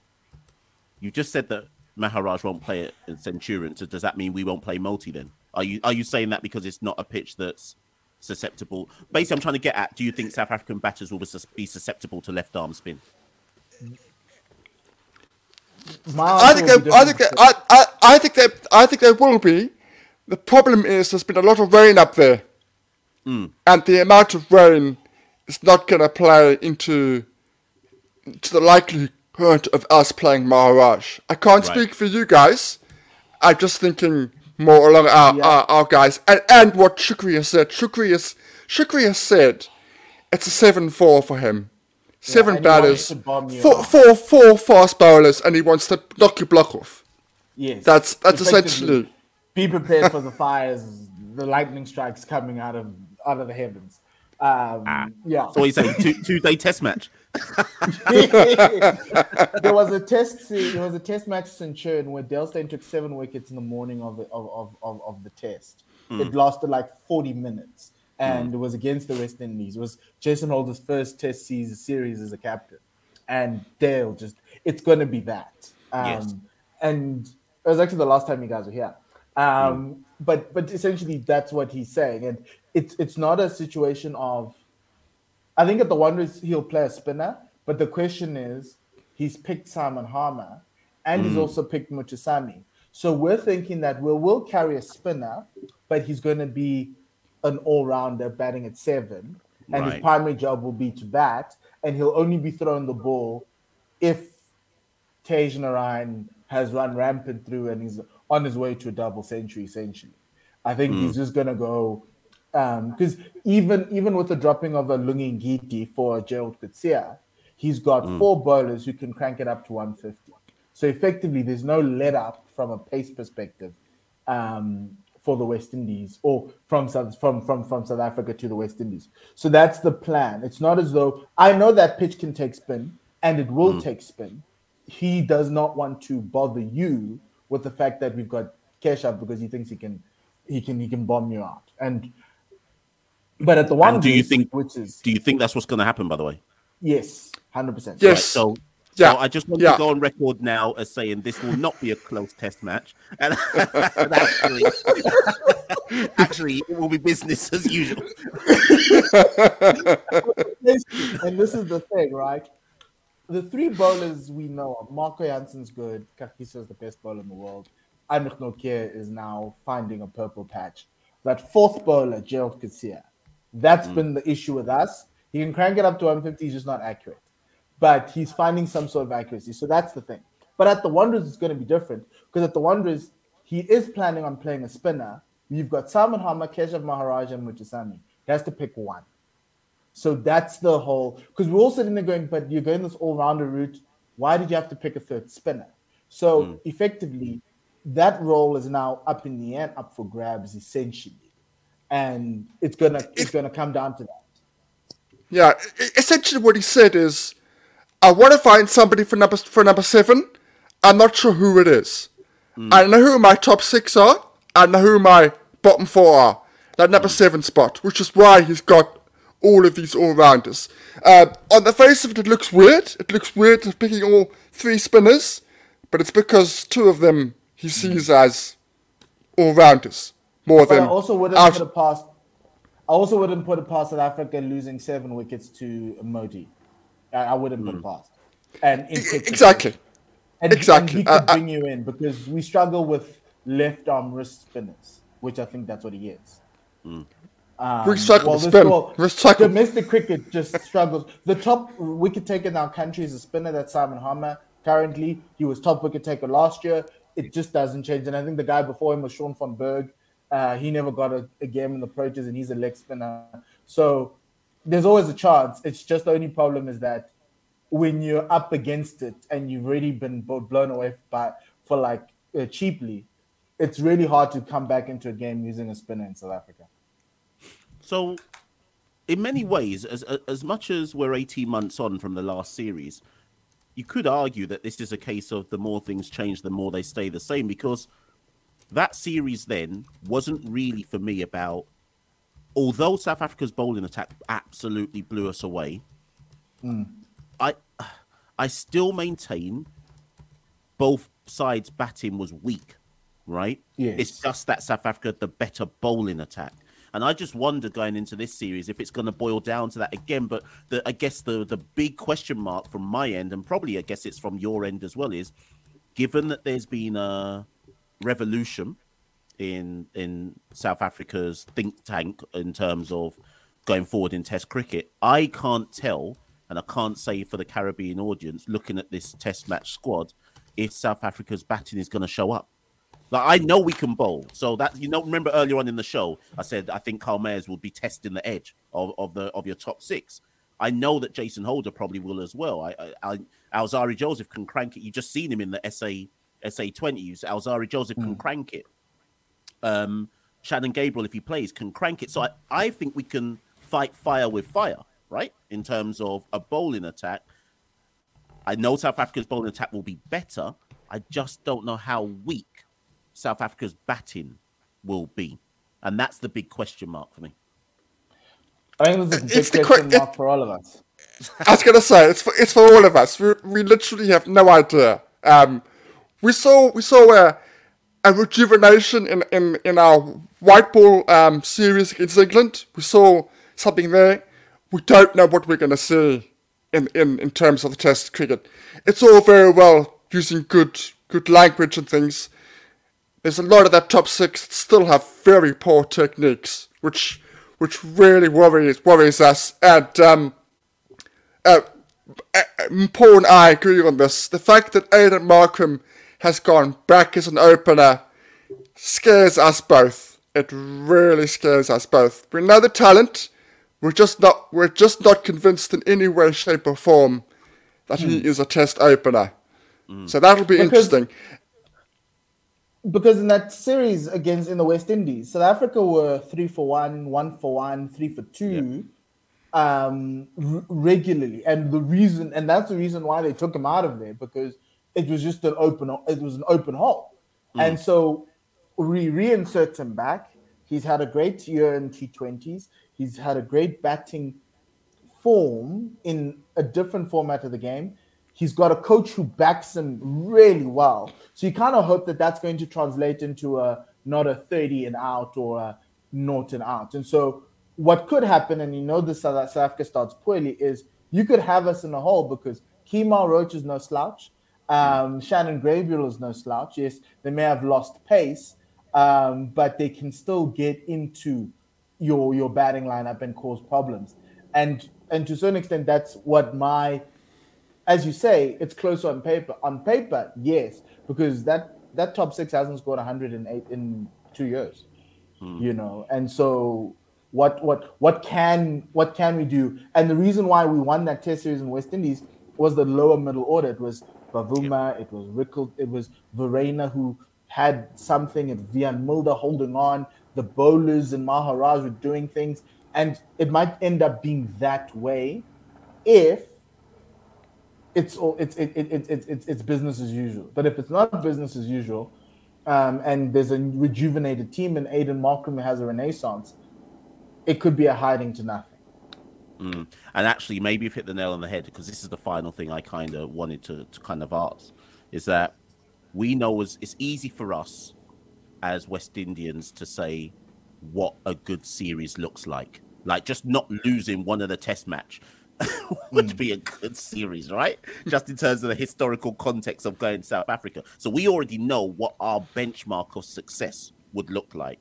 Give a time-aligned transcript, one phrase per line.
[1.00, 4.44] you just said that Maharaj won't play it in Centurion, so does that mean we
[4.44, 5.32] won't play Motie then?
[5.54, 7.76] Are you are you saying that because it's not a pitch that's
[8.20, 8.90] susceptible?
[9.12, 11.22] Basically, I'm trying to get at: Do you think South African batters will
[11.56, 13.02] be susceptible to left arm spin?
[16.18, 19.40] I think they, I think they, I, I, I think they, I think they will
[19.40, 19.72] be.
[20.28, 22.44] The problem is there's been a lot of rain up there,
[23.26, 23.50] mm.
[23.66, 24.98] and the amount of rain
[25.50, 27.26] is not going to play into
[28.42, 31.20] to the likelihood of us playing Maharaj.
[31.28, 31.76] I can't right.
[31.76, 32.78] speak for you guys.
[33.42, 35.44] I'm just thinking more along our, yeah.
[35.44, 36.20] our, our, guys.
[36.28, 37.70] And, and what Shukriya said.
[37.70, 38.36] Shukriya,
[38.68, 39.68] Shukriya said
[40.32, 41.72] it's a 7-4 for him.
[42.22, 43.14] Seven yeah, batters,
[43.62, 47.06] four, four, four fast bowlers, and he wants to knock your block off.
[47.56, 47.86] Yes.
[47.86, 49.10] That's that's essentially.
[49.54, 50.84] Be prepared for the fires,
[51.36, 52.94] the lightning strikes coming out of
[53.26, 54.02] out of the heavens.
[54.42, 55.08] Um, Ah.
[55.26, 55.52] Yeah.
[55.52, 57.10] So he's saying two two day test match.
[58.10, 60.50] there was a test.
[60.50, 64.02] There was a test match Centurion where Dale Steyn took seven wickets in the morning
[64.02, 65.84] of the of of, of, the test.
[66.10, 69.76] It lasted like forty minutes, and it was against the West Indies.
[69.76, 72.80] It was Jason Holder's first Test season series as a captain,
[73.28, 75.70] and Dale just it's going to be that.
[75.92, 76.36] Um, Yes.
[76.82, 78.96] And it was actually the last time you guys were here.
[79.36, 82.44] Um, But but essentially that's what he's saying, and
[82.74, 84.56] it's it's not a situation of
[85.58, 88.78] I think at the Wanderers he'll play a spinner, but the question is
[89.14, 90.62] he's picked Simon Harmer
[91.06, 91.40] and he's mm.
[91.40, 92.64] also picked Muthusamy.
[92.92, 95.46] So we're thinking that we'll will carry a spinner,
[95.88, 96.92] but he's going to be
[97.44, 99.40] an all-rounder batting at seven,
[99.72, 103.48] and his primary job will be to bat, and he'll only be throwing the ball
[104.02, 104.30] if
[105.26, 108.00] Tagenarine has run rampant through and he's
[108.30, 110.14] on his way to a double century, essentially.
[110.66, 111.16] I think he's mm.
[111.16, 112.06] just gonna go
[112.54, 117.18] Um, because even even with the dropping of a Lungi Ngidi for Gerald Coetzee,
[117.56, 118.18] he's got mm.
[118.18, 120.34] four bowlers who can crank it up to 150.
[120.74, 123.74] So effectively, there's no let up from a pace perspective
[124.28, 128.56] um, for the West Indies or from South from, from from South Africa to the
[128.56, 129.10] West Indies.
[129.36, 130.44] So that's the plan.
[130.44, 133.84] It's not as though I know that pitch can take spin and it will mm.
[133.84, 134.42] take spin.
[134.86, 137.20] He does not want to bother you
[137.50, 140.02] with the fact that we've got Keshav because he thinks he can
[140.48, 141.72] he can he can bomb you out.
[141.80, 142.12] And
[143.40, 145.66] but at the one And do you think- which is Do you think that's what's
[145.66, 146.08] going to happen?
[146.08, 146.42] By the way,
[146.82, 148.02] yes, hundred percent.
[148.02, 148.12] Yes.
[148.12, 148.56] Right, so.
[148.96, 149.72] Yeah, So I just want yeah.
[149.74, 152.96] to go on record now as saying this will not be a close test match,
[153.20, 154.64] and, and actually,
[156.18, 158.04] actually, it will be business as usual.
[161.24, 162.46] and this is the thing, right?
[163.30, 167.30] The three bowlers we know of, Marco Jansen's good, Kagiso is the best bowler in
[167.30, 167.70] the world,
[168.10, 170.88] Anrich Nortje is now finding a purple patch.
[171.24, 173.02] That fourth bowler, Gerald Coetzee,
[173.54, 173.96] that's mm.
[173.96, 175.06] been the issue with us.
[175.32, 177.20] He can crank it up to 150, he's just not accurate.
[177.80, 179.54] But he's finding some sort of accuracy.
[179.54, 180.20] So that's the thing.
[180.58, 183.12] But at the Wanderers, it's going to be different because at the Wanderers,
[183.44, 185.24] he is planning on playing a spinner.
[185.50, 187.98] You've got Simon Harmer, Keshav Maharaj, and Muthusamy.
[188.26, 189.04] He has to pick one.
[189.94, 193.48] So that's the whole because we're all sitting there going, but you're going this all-rounder
[193.48, 193.80] route.
[194.18, 195.68] Why did you have to pick a third spinner?
[196.10, 196.60] So mm.
[196.66, 197.42] effectively,
[197.86, 201.29] that role is now up in the air, up for grabs, essentially,
[201.90, 204.24] and it's gonna it's gonna come down to that.
[205.30, 205.54] Yeah,
[205.96, 207.36] essentially what he said is,
[208.02, 210.30] I want to find somebody for number for number seven.
[210.84, 212.10] I'm not sure who it is.
[212.56, 212.70] Hmm.
[212.72, 214.26] I know who my top six are.
[214.56, 215.32] I know who my
[215.62, 216.42] bottom four are.
[216.78, 217.14] That number hmm.
[217.14, 218.98] seven spot, which is why he's got
[219.42, 220.70] all of these all rounders.
[221.06, 222.96] Uh, um, on the face of it, it looks weird.
[223.00, 225.42] It looks weird picking all three spinners,
[225.92, 227.72] but it's because two of them he hmm.
[227.72, 228.56] sees as
[229.38, 230.14] all rounders
[230.50, 232.06] more But than I also wouldn't out- put it past.
[232.88, 236.48] I also wouldn't put it past South Africa losing seven wickets to Motie.
[237.14, 238.12] I, I wouldn't put it past.
[238.64, 239.76] And in exactly.
[240.42, 240.90] And, Exactly.
[240.90, 244.42] And he could Uh, uh, bring you in because we struggle with left arm wrist
[244.48, 246.40] spinners, which I think that's what he is.
[246.86, 247.06] Um,
[247.88, 248.70] We struggle with spin.
[248.70, 249.48] well, We.
[249.48, 251.06] Domestic cricket just struggles.
[251.26, 253.52] The top wicket taker in our country is a spinner.
[253.52, 254.38] That's Simon Harmer.
[254.66, 256.86] Currently, he was top wicket taker last year.
[257.16, 258.08] It just doesn't change.
[258.08, 259.92] And I think the guy before him was Shaun von Berg.
[260.32, 263.24] Uh, he never got a, a game in the Proteas, and he's a leg spinner.
[263.66, 264.14] So
[264.66, 265.62] there's always a chance.
[265.64, 267.12] It's just the only problem is that
[267.70, 271.32] when you're up against it and you've already been blown away by
[271.64, 273.06] for like uh, cheaply,
[273.60, 276.64] it's really hard to come back into a game using a spinner in South Africa.
[277.80, 278.16] So,
[279.08, 283.02] in many ways, as as much as we're eighteen months on from the last series,
[283.76, 286.72] you could argue that this is a case of the more things change, the more
[286.72, 287.48] they stay the same.
[287.48, 287.88] Because
[288.72, 291.66] that series then wasn't really for me about.
[292.56, 295.82] Although South Africa's bowling attack absolutely blew us away,
[296.62, 296.84] hmm.
[297.40, 297.54] I
[298.38, 299.66] I still maintain
[300.78, 302.76] both sides' batting was weak,
[303.28, 303.62] right?
[303.78, 303.96] Yes.
[304.00, 306.54] It's just that South Africa the better bowling attack.
[306.94, 309.80] And I just wonder going into this series if it's going to boil down to
[309.80, 310.26] that again.
[310.26, 313.82] But the, I guess the the big question mark from my end, and probably I
[313.82, 315.32] guess it's from your end as well, is
[315.94, 317.46] given that there's been a
[318.04, 318.78] revolution
[319.38, 323.18] in in South Africa's think tank in terms of
[323.66, 324.92] going forward in Test cricket.
[325.02, 326.18] I can't tell,
[326.50, 330.14] and I can't say for the Caribbean audience looking at this Test match squad,
[330.58, 332.50] if South Africa's batting is going to show up.
[333.12, 335.02] Like I know we can bowl, so that you know.
[335.02, 338.14] Remember earlier on in the show, I said I think Kyle Mayers will be testing
[338.14, 340.22] the edge of, of the of your top six.
[340.60, 342.62] I know that Jason Holder probably will as well.
[342.62, 343.20] I, I,
[343.52, 344.82] I Alzari Joseph can crank it.
[344.82, 346.10] You just seen him in the SA
[346.48, 347.24] SA twenties.
[347.28, 348.66] Alzari Joseph can crank it
[349.64, 350.10] um,
[350.42, 352.10] Shannon Gabriel, if he plays, can crank it.
[352.10, 354.78] So I, I think we can fight fire with fire,
[355.10, 355.34] right?
[355.50, 357.22] In terms of a bowling attack.
[358.46, 360.56] I know South Africa's bowling attack will be better.
[360.90, 362.66] I just don't know how weak
[363.14, 364.38] South Africa's batting
[364.84, 365.40] will be.
[365.84, 367.36] And that's the big question mark for me.
[368.80, 370.84] I think it's a big It's the question que- mark for all of us.
[371.46, 373.20] I was gonna say it's for it's for all of us.
[373.20, 375.02] We, we literally have no idea.
[375.24, 375.62] Um,
[376.22, 377.38] we saw we saw a,
[378.04, 380.00] a rejuvenation in, in, in our
[380.40, 382.66] white ball um, series against England.
[382.76, 383.24] We saw
[383.56, 384.24] something there.
[384.72, 386.32] We don't know what we're gonna see
[386.72, 388.48] in, in, in terms of the Test cricket.
[388.86, 392.30] It's all very well using good good language and things.
[393.24, 397.22] There's a lot of that top six that still have very poor techniques, which
[397.58, 399.56] which really worries worries us.
[399.62, 400.34] And um,
[401.44, 401.62] uh,
[402.34, 402.42] uh,
[402.94, 404.28] Paul and I agree on this.
[404.28, 405.82] The fact that Aiden Markram
[406.20, 408.02] has gone back as an opener
[408.76, 410.20] scares us both.
[410.36, 412.28] It really scares us both.
[412.32, 413.30] We know the talent.
[413.82, 414.54] We're just not.
[414.54, 417.24] We're just not convinced in any way, shape, or form
[417.88, 419.34] that he is a Test opener.
[420.06, 421.08] So that'll be Because- interesting.
[422.90, 427.06] because in that series against in the West Indies, South Africa were three for one,
[427.10, 428.86] one for one, three for two,
[429.54, 433.84] um, r- regularly, and the reason, and that's the reason why they took him out
[433.84, 434.54] of there because
[435.00, 437.18] it was just an open, it was an open hole,
[437.56, 437.62] mm.
[437.62, 438.28] and so
[438.78, 440.32] we reinsert him back.
[440.66, 442.68] He's had a great year in T20s.
[442.94, 444.36] He's had a great batting
[445.22, 447.96] form in a different format of the game.
[448.34, 451.12] He's got a coach who backs him really well.
[451.34, 454.86] So you kind of hope that that's going to translate into a not a 30
[454.86, 455.78] and out or a
[456.12, 456.94] naught and out.
[456.94, 457.44] And so
[457.76, 461.40] what could happen, and you know this South South Africa starts poorly, is you could
[461.40, 464.32] have us in a hole because Kemar Roach is no slouch.
[464.70, 466.78] Um, Shannon Gabriel is no slouch.
[466.78, 468.56] Yes, they may have lost pace,
[468.94, 471.50] um, but they can still get into
[471.98, 474.16] your your batting lineup and cause problems.
[474.54, 477.02] And and to a certain extent, that's what my,
[477.88, 479.56] as you say, it's close on paper.
[479.64, 484.86] On paper, yes, because that that top six hasn't scored 108 in two years,
[485.60, 486.06] you know.
[486.12, 486.96] And so,
[487.32, 489.80] what what what can what can we do?
[489.96, 492.24] And the reason why we won that Test series in West Indies
[492.58, 493.70] was the lower middle order.
[493.70, 497.18] It was Bavuma, it was Rickle, it was Verreynne who
[497.48, 500.06] had something, and Wiaan Mulder holding on.
[500.36, 502.64] The bowlers and Maharaj were doing things,
[502.94, 505.44] and it might end up being that way
[506.06, 506.44] if
[507.96, 510.50] it's all it's it, it, it, it, it's it's business as usual.
[510.54, 512.12] But if it's not business as usual,
[512.66, 516.54] um, and there's a rejuvenated team and Aiden Markram has a renaissance,
[517.46, 518.69] it could be a hiding to nothing.
[519.60, 519.88] Mm.
[520.14, 522.52] And actually, maybe you've hit the nail on the head because this is the final
[522.52, 524.72] thing I kind of wanted to, to kind of ask
[525.12, 525.56] is that
[526.14, 527.94] we know it's, it's easy for us
[528.64, 530.32] as West Indians to say
[530.92, 532.82] what a good series looks like.
[533.06, 535.22] Like just not losing one of the test match
[536.12, 537.80] would be a good series, right?
[538.08, 540.84] Just in terms of the historical context of going to South Africa.
[540.98, 544.80] So we already know what our benchmark of success would look like.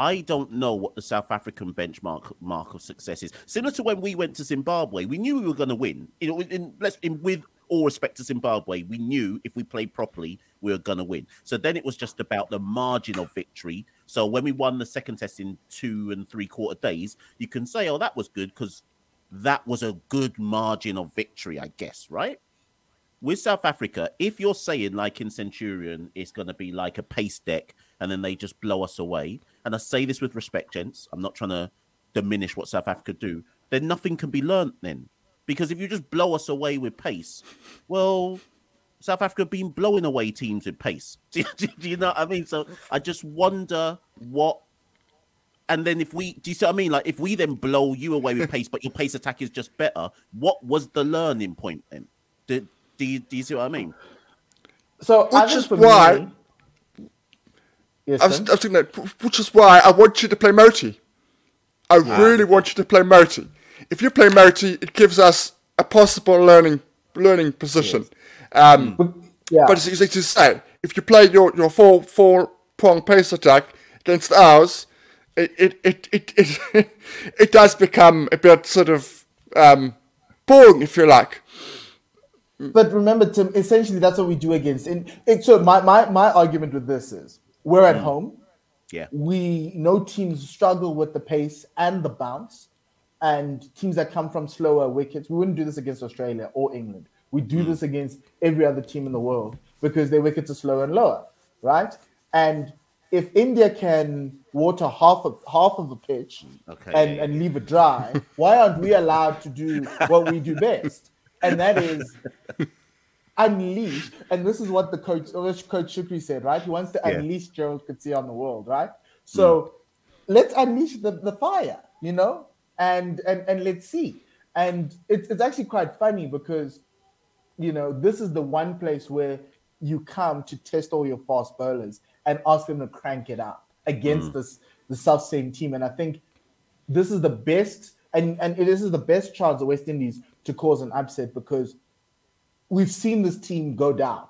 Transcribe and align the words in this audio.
I 0.00 0.22
don't 0.22 0.50
know 0.50 0.74
what 0.74 0.94
the 0.94 1.02
South 1.02 1.30
African 1.30 1.74
benchmark 1.74 2.32
mark 2.40 2.72
of 2.72 2.80
success 2.80 3.22
is. 3.22 3.32
Similar 3.44 3.70
to 3.72 3.82
when 3.82 4.00
we 4.00 4.14
went 4.14 4.34
to 4.36 4.44
Zimbabwe, 4.44 5.04
we 5.04 5.18
knew 5.18 5.38
we 5.38 5.46
were 5.46 5.52
going 5.52 5.68
to 5.68 5.74
win. 5.74 6.08
You 6.22 6.28
know, 6.28 6.40
in, 6.40 6.72
let's 6.80 6.96
in, 7.02 7.20
with 7.20 7.42
all 7.68 7.84
respect 7.84 8.16
to 8.16 8.24
Zimbabwe, 8.24 8.84
we 8.84 8.96
knew 8.96 9.38
if 9.44 9.54
we 9.54 9.62
played 9.62 9.92
properly, 9.92 10.40
we 10.62 10.72
were 10.72 10.78
going 10.78 10.96
to 10.96 11.04
win. 11.04 11.26
So 11.44 11.58
then 11.58 11.76
it 11.76 11.84
was 11.84 11.98
just 11.98 12.18
about 12.18 12.48
the 12.48 12.58
margin 12.58 13.18
of 13.18 13.30
victory. 13.34 13.84
So 14.06 14.24
when 14.24 14.42
we 14.42 14.52
won 14.52 14.78
the 14.78 14.86
second 14.86 15.16
test 15.16 15.38
in 15.38 15.58
two 15.68 16.12
and 16.12 16.26
three 16.26 16.46
quarter 16.46 16.80
days, 16.80 17.18
you 17.36 17.46
can 17.46 17.66
say, 17.66 17.90
"Oh, 17.90 17.98
that 17.98 18.16
was 18.16 18.28
good," 18.28 18.54
because 18.54 18.82
that 19.30 19.66
was 19.66 19.82
a 19.82 19.98
good 20.08 20.38
margin 20.38 20.96
of 20.96 21.14
victory, 21.14 21.60
I 21.60 21.72
guess, 21.76 22.06
right? 22.08 22.40
with 23.22 23.38
South 23.38 23.64
Africa, 23.64 24.10
if 24.18 24.40
you're 24.40 24.54
saying 24.54 24.94
like 24.94 25.20
in 25.20 25.30
Centurion, 25.30 26.10
it's 26.14 26.32
going 26.32 26.48
to 26.48 26.54
be 26.54 26.72
like 26.72 26.96
a 26.98 27.02
pace 27.02 27.38
deck 27.38 27.74
and 28.00 28.10
then 28.10 28.22
they 28.22 28.34
just 28.34 28.60
blow 28.60 28.82
us 28.82 28.98
away, 28.98 29.40
and 29.64 29.74
I 29.74 29.78
say 29.78 30.04
this 30.04 30.20
with 30.20 30.34
respect, 30.34 30.72
gents, 30.72 31.08
I'm 31.12 31.20
not 31.20 31.34
trying 31.34 31.50
to 31.50 31.70
diminish 32.14 32.56
what 32.56 32.68
South 32.68 32.88
Africa 32.88 33.12
do, 33.12 33.44
then 33.70 33.86
nothing 33.86 34.16
can 34.16 34.30
be 34.30 34.42
learnt 34.42 34.74
then. 34.80 35.08
Because 35.46 35.70
if 35.70 35.78
you 35.80 35.88
just 35.88 36.08
blow 36.10 36.34
us 36.34 36.48
away 36.48 36.78
with 36.78 36.96
pace, 36.96 37.42
well, 37.88 38.38
South 39.00 39.22
Africa 39.22 39.42
have 39.42 39.50
been 39.50 39.70
blowing 39.70 40.04
away 40.04 40.30
teams 40.30 40.66
with 40.66 40.78
pace. 40.78 41.16
Do 41.30 41.40
you, 41.40 41.68
do 41.78 41.88
you 41.88 41.96
know 41.96 42.08
what 42.08 42.18
I 42.18 42.26
mean? 42.26 42.44
So 42.46 42.66
I 42.90 42.98
just 42.98 43.24
wonder 43.24 43.98
what. 44.18 44.60
And 45.68 45.84
then 45.86 46.00
if 46.00 46.12
we, 46.12 46.32
do 46.34 46.50
you 46.50 46.54
see 46.54 46.66
what 46.66 46.74
I 46.74 46.76
mean? 46.76 46.90
Like 46.90 47.06
if 47.06 47.20
we 47.20 47.36
then 47.36 47.54
blow 47.54 47.94
you 47.94 48.14
away 48.14 48.34
with 48.34 48.50
pace, 48.50 48.68
but 48.68 48.82
your 48.82 48.92
pace 48.92 49.14
attack 49.14 49.40
is 49.40 49.50
just 49.50 49.76
better, 49.76 50.10
what 50.32 50.62
was 50.64 50.88
the 50.88 51.04
learning 51.04 51.54
point 51.54 51.84
then? 51.90 52.08
Do, 52.48 52.66
do 52.98 53.04
you, 53.04 53.20
do 53.20 53.36
you 53.36 53.42
see 53.44 53.54
what 53.54 53.66
I 53.66 53.68
mean? 53.68 53.94
So 55.00 55.28
I 55.32 55.42
Which 55.44 55.52
think 55.52 55.64
is 55.64 55.70
why- 55.70 56.18
me- 56.18 56.28
yes, 58.10 58.20
I 58.20 58.26
was, 58.26 58.38
I 58.40 58.52
was 58.52 58.60
thinking 58.60 58.72
that, 58.72 58.96
which 59.22 59.38
is 59.40 59.52
why 59.54 59.80
I 59.84 59.90
want 59.90 60.22
you 60.22 60.28
to 60.28 60.36
play 60.36 60.50
Motie. 60.50 60.96
I 61.88 61.96
really 61.96 62.44
want 62.44 62.68
you 62.68 62.74
to 62.74 62.84
play 62.84 63.00
Motie. 63.00 63.48
If 63.90 64.00
you 64.02 64.10
play 64.10 64.28
Motie, 64.28 64.82
it 64.82 64.92
gives 64.92 65.18
us 65.18 65.52
a 65.78 65.84
possible 65.84 66.38
learning 66.38 66.80
learning 67.14 67.52
position. 67.52 68.06
Um, 68.52 68.94
But- 68.96 69.14
yeah. 69.50 69.64
But 69.66 69.78
it's 69.78 69.88
easy 69.88 70.06
to 70.06 70.22
say. 70.22 70.62
If 70.82 70.96
you 70.96 71.02
play 71.02 71.24
your, 71.28 71.52
your 71.56 71.70
four 71.70 72.02
four 72.04 72.52
prong 72.76 73.02
pace 73.02 73.32
attack 73.32 73.64
against 74.00 74.32
ours, 74.32 74.86
it 75.36 75.52
it, 75.58 75.80
it, 75.82 76.08
it, 76.12 76.32
it, 76.36 76.90
it 77.40 77.52
does 77.52 77.74
become 77.74 78.28
a 78.30 78.36
bit 78.36 78.64
sort 78.66 78.88
of 78.88 79.24
um, 79.56 79.94
boring, 80.46 80.82
if 80.82 80.96
you 80.96 81.06
like. 81.06 81.42
But 82.60 82.92
remember, 82.92 83.28
Tim, 83.28 83.50
essentially 83.54 83.98
that's 83.98 84.18
what 84.18 84.28
we 84.28 84.34
do 84.36 84.52
against. 84.52 84.86
And 84.86 85.10
it, 85.26 85.44
so 85.44 85.58
my, 85.58 85.80
my, 85.80 86.10
my 86.10 86.30
argument 86.30 86.74
with 86.74 86.86
this 86.86 87.10
is 87.10 87.40
we're 87.64 87.84
at 87.84 87.96
mm. 87.96 88.02
home. 88.02 88.36
Yeah. 88.92 89.06
We 89.12 89.72
know 89.74 90.02
teams 90.02 90.48
struggle 90.48 90.94
with 90.94 91.12
the 91.12 91.20
pace 91.20 91.64
and 91.76 92.02
the 92.02 92.08
bounce, 92.08 92.68
and 93.22 93.72
teams 93.74 93.96
that 93.96 94.10
come 94.12 94.30
from 94.30 94.48
slower 94.48 94.88
wickets. 94.88 95.28
We 95.28 95.36
wouldn't 95.36 95.56
do 95.56 95.64
this 95.64 95.76
against 95.76 96.02
Australia 96.02 96.50
or 96.54 96.74
England. 96.74 97.06
We 97.30 97.40
do 97.40 97.58
mm. 97.58 97.66
this 97.66 97.82
against 97.82 98.20
every 98.42 98.64
other 98.64 98.80
team 98.80 99.06
in 99.06 99.12
the 99.12 99.20
world 99.20 99.56
because 99.80 100.10
their 100.10 100.20
wickets 100.20 100.50
are 100.50 100.54
slower 100.54 100.84
and 100.84 100.94
lower, 100.94 101.24
right? 101.62 101.96
And 102.32 102.72
if 103.12 103.34
India 103.34 103.70
can 103.70 104.38
water 104.52 104.88
half 104.88 105.22
of 105.24 105.42
half 105.50 105.72
of 105.78 105.88
the 105.88 105.96
pitch 105.96 106.44
Okay, 106.68 106.92
and, 106.94 107.16
yeah, 107.16 107.24
and 107.24 107.38
leave 107.38 107.56
it 107.56 107.66
dry, 107.66 108.12
why 108.36 108.56
aren't 108.58 108.78
we 108.78 108.94
allowed 108.94 109.40
to 109.42 109.48
do 109.48 109.82
what 110.06 110.30
we 110.30 110.40
do 110.40 110.54
best? 110.56 111.10
And 111.42 111.58
that 111.58 111.78
is 111.78 112.16
unleash. 113.46 114.10
And 114.30 114.46
this 114.46 114.60
is 114.60 114.68
what 114.68 114.90
the 114.90 114.98
coach, 114.98 115.32
Coach 115.32 115.96
Shukri 115.96 116.20
said, 116.20 116.44
right? 116.44 116.62
He 116.62 116.70
wants 116.70 116.92
to 116.92 117.00
Yeah. 117.04 117.18
unleash 117.18 117.48
Gerald 117.48 117.86
Coetzee 117.86 118.16
on 118.16 118.26
the 118.26 118.32
world, 118.32 118.66
right? 118.66 118.90
Mm. 118.90 118.94
So 119.24 119.74
let's 120.26 120.54
unleash 120.56 120.98
the, 120.98 121.12
the 121.12 121.32
fire, 121.32 121.80
you 122.00 122.12
know, 122.12 122.46
and 122.78 123.20
and 123.26 123.44
and 123.48 123.64
let's 123.64 123.88
see. 123.88 124.22
And 124.54 124.94
it's 125.08 125.28
it's 125.28 125.40
actually 125.40 125.66
quite 125.66 125.96
funny 125.96 126.26
because 126.26 126.80
you 127.58 127.72
know 127.72 127.92
this 127.92 128.20
is 128.20 128.32
the 128.32 128.42
one 128.42 128.78
place 128.78 129.08
where 129.10 129.40
you 129.80 130.00
come 130.00 130.42
to 130.44 130.56
test 130.56 130.92
all 130.92 131.06
your 131.06 131.20
fast 131.26 131.56
bowlers 131.56 132.00
and 132.26 132.40
ask 132.46 132.66
them 132.66 132.80
to 132.80 132.86
crank 132.86 133.30
it 133.30 133.40
up 133.40 133.70
against 133.86 134.30
mm. 134.30 134.34
this 134.34 134.58
the 134.88 134.96
self 134.96 135.24
same 135.24 135.52
team. 135.52 135.74
And 135.74 135.84
I 135.84 135.88
think 135.88 136.20
this 136.88 137.10
is 137.10 137.20
the 137.20 137.30
best 137.30 137.92
and 138.12 138.40
and 138.40 138.58
it 138.58 138.68
is 138.68 138.90
the 138.90 138.98
best 138.98 139.34
chance 139.34 139.62
of 139.62 139.68
West 139.68 139.88
Indies 139.88 140.20
to 140.44 140.52
cause 140.54 140.82
an 140.82 140.90
upset 140.92 141.32
because 141.34 141.76
we've 142.70 142.90
seen 142.90 143.22
this 143.22 143.36
team 143.36 143.76
go 143.76 143.92
down 143.92 144.26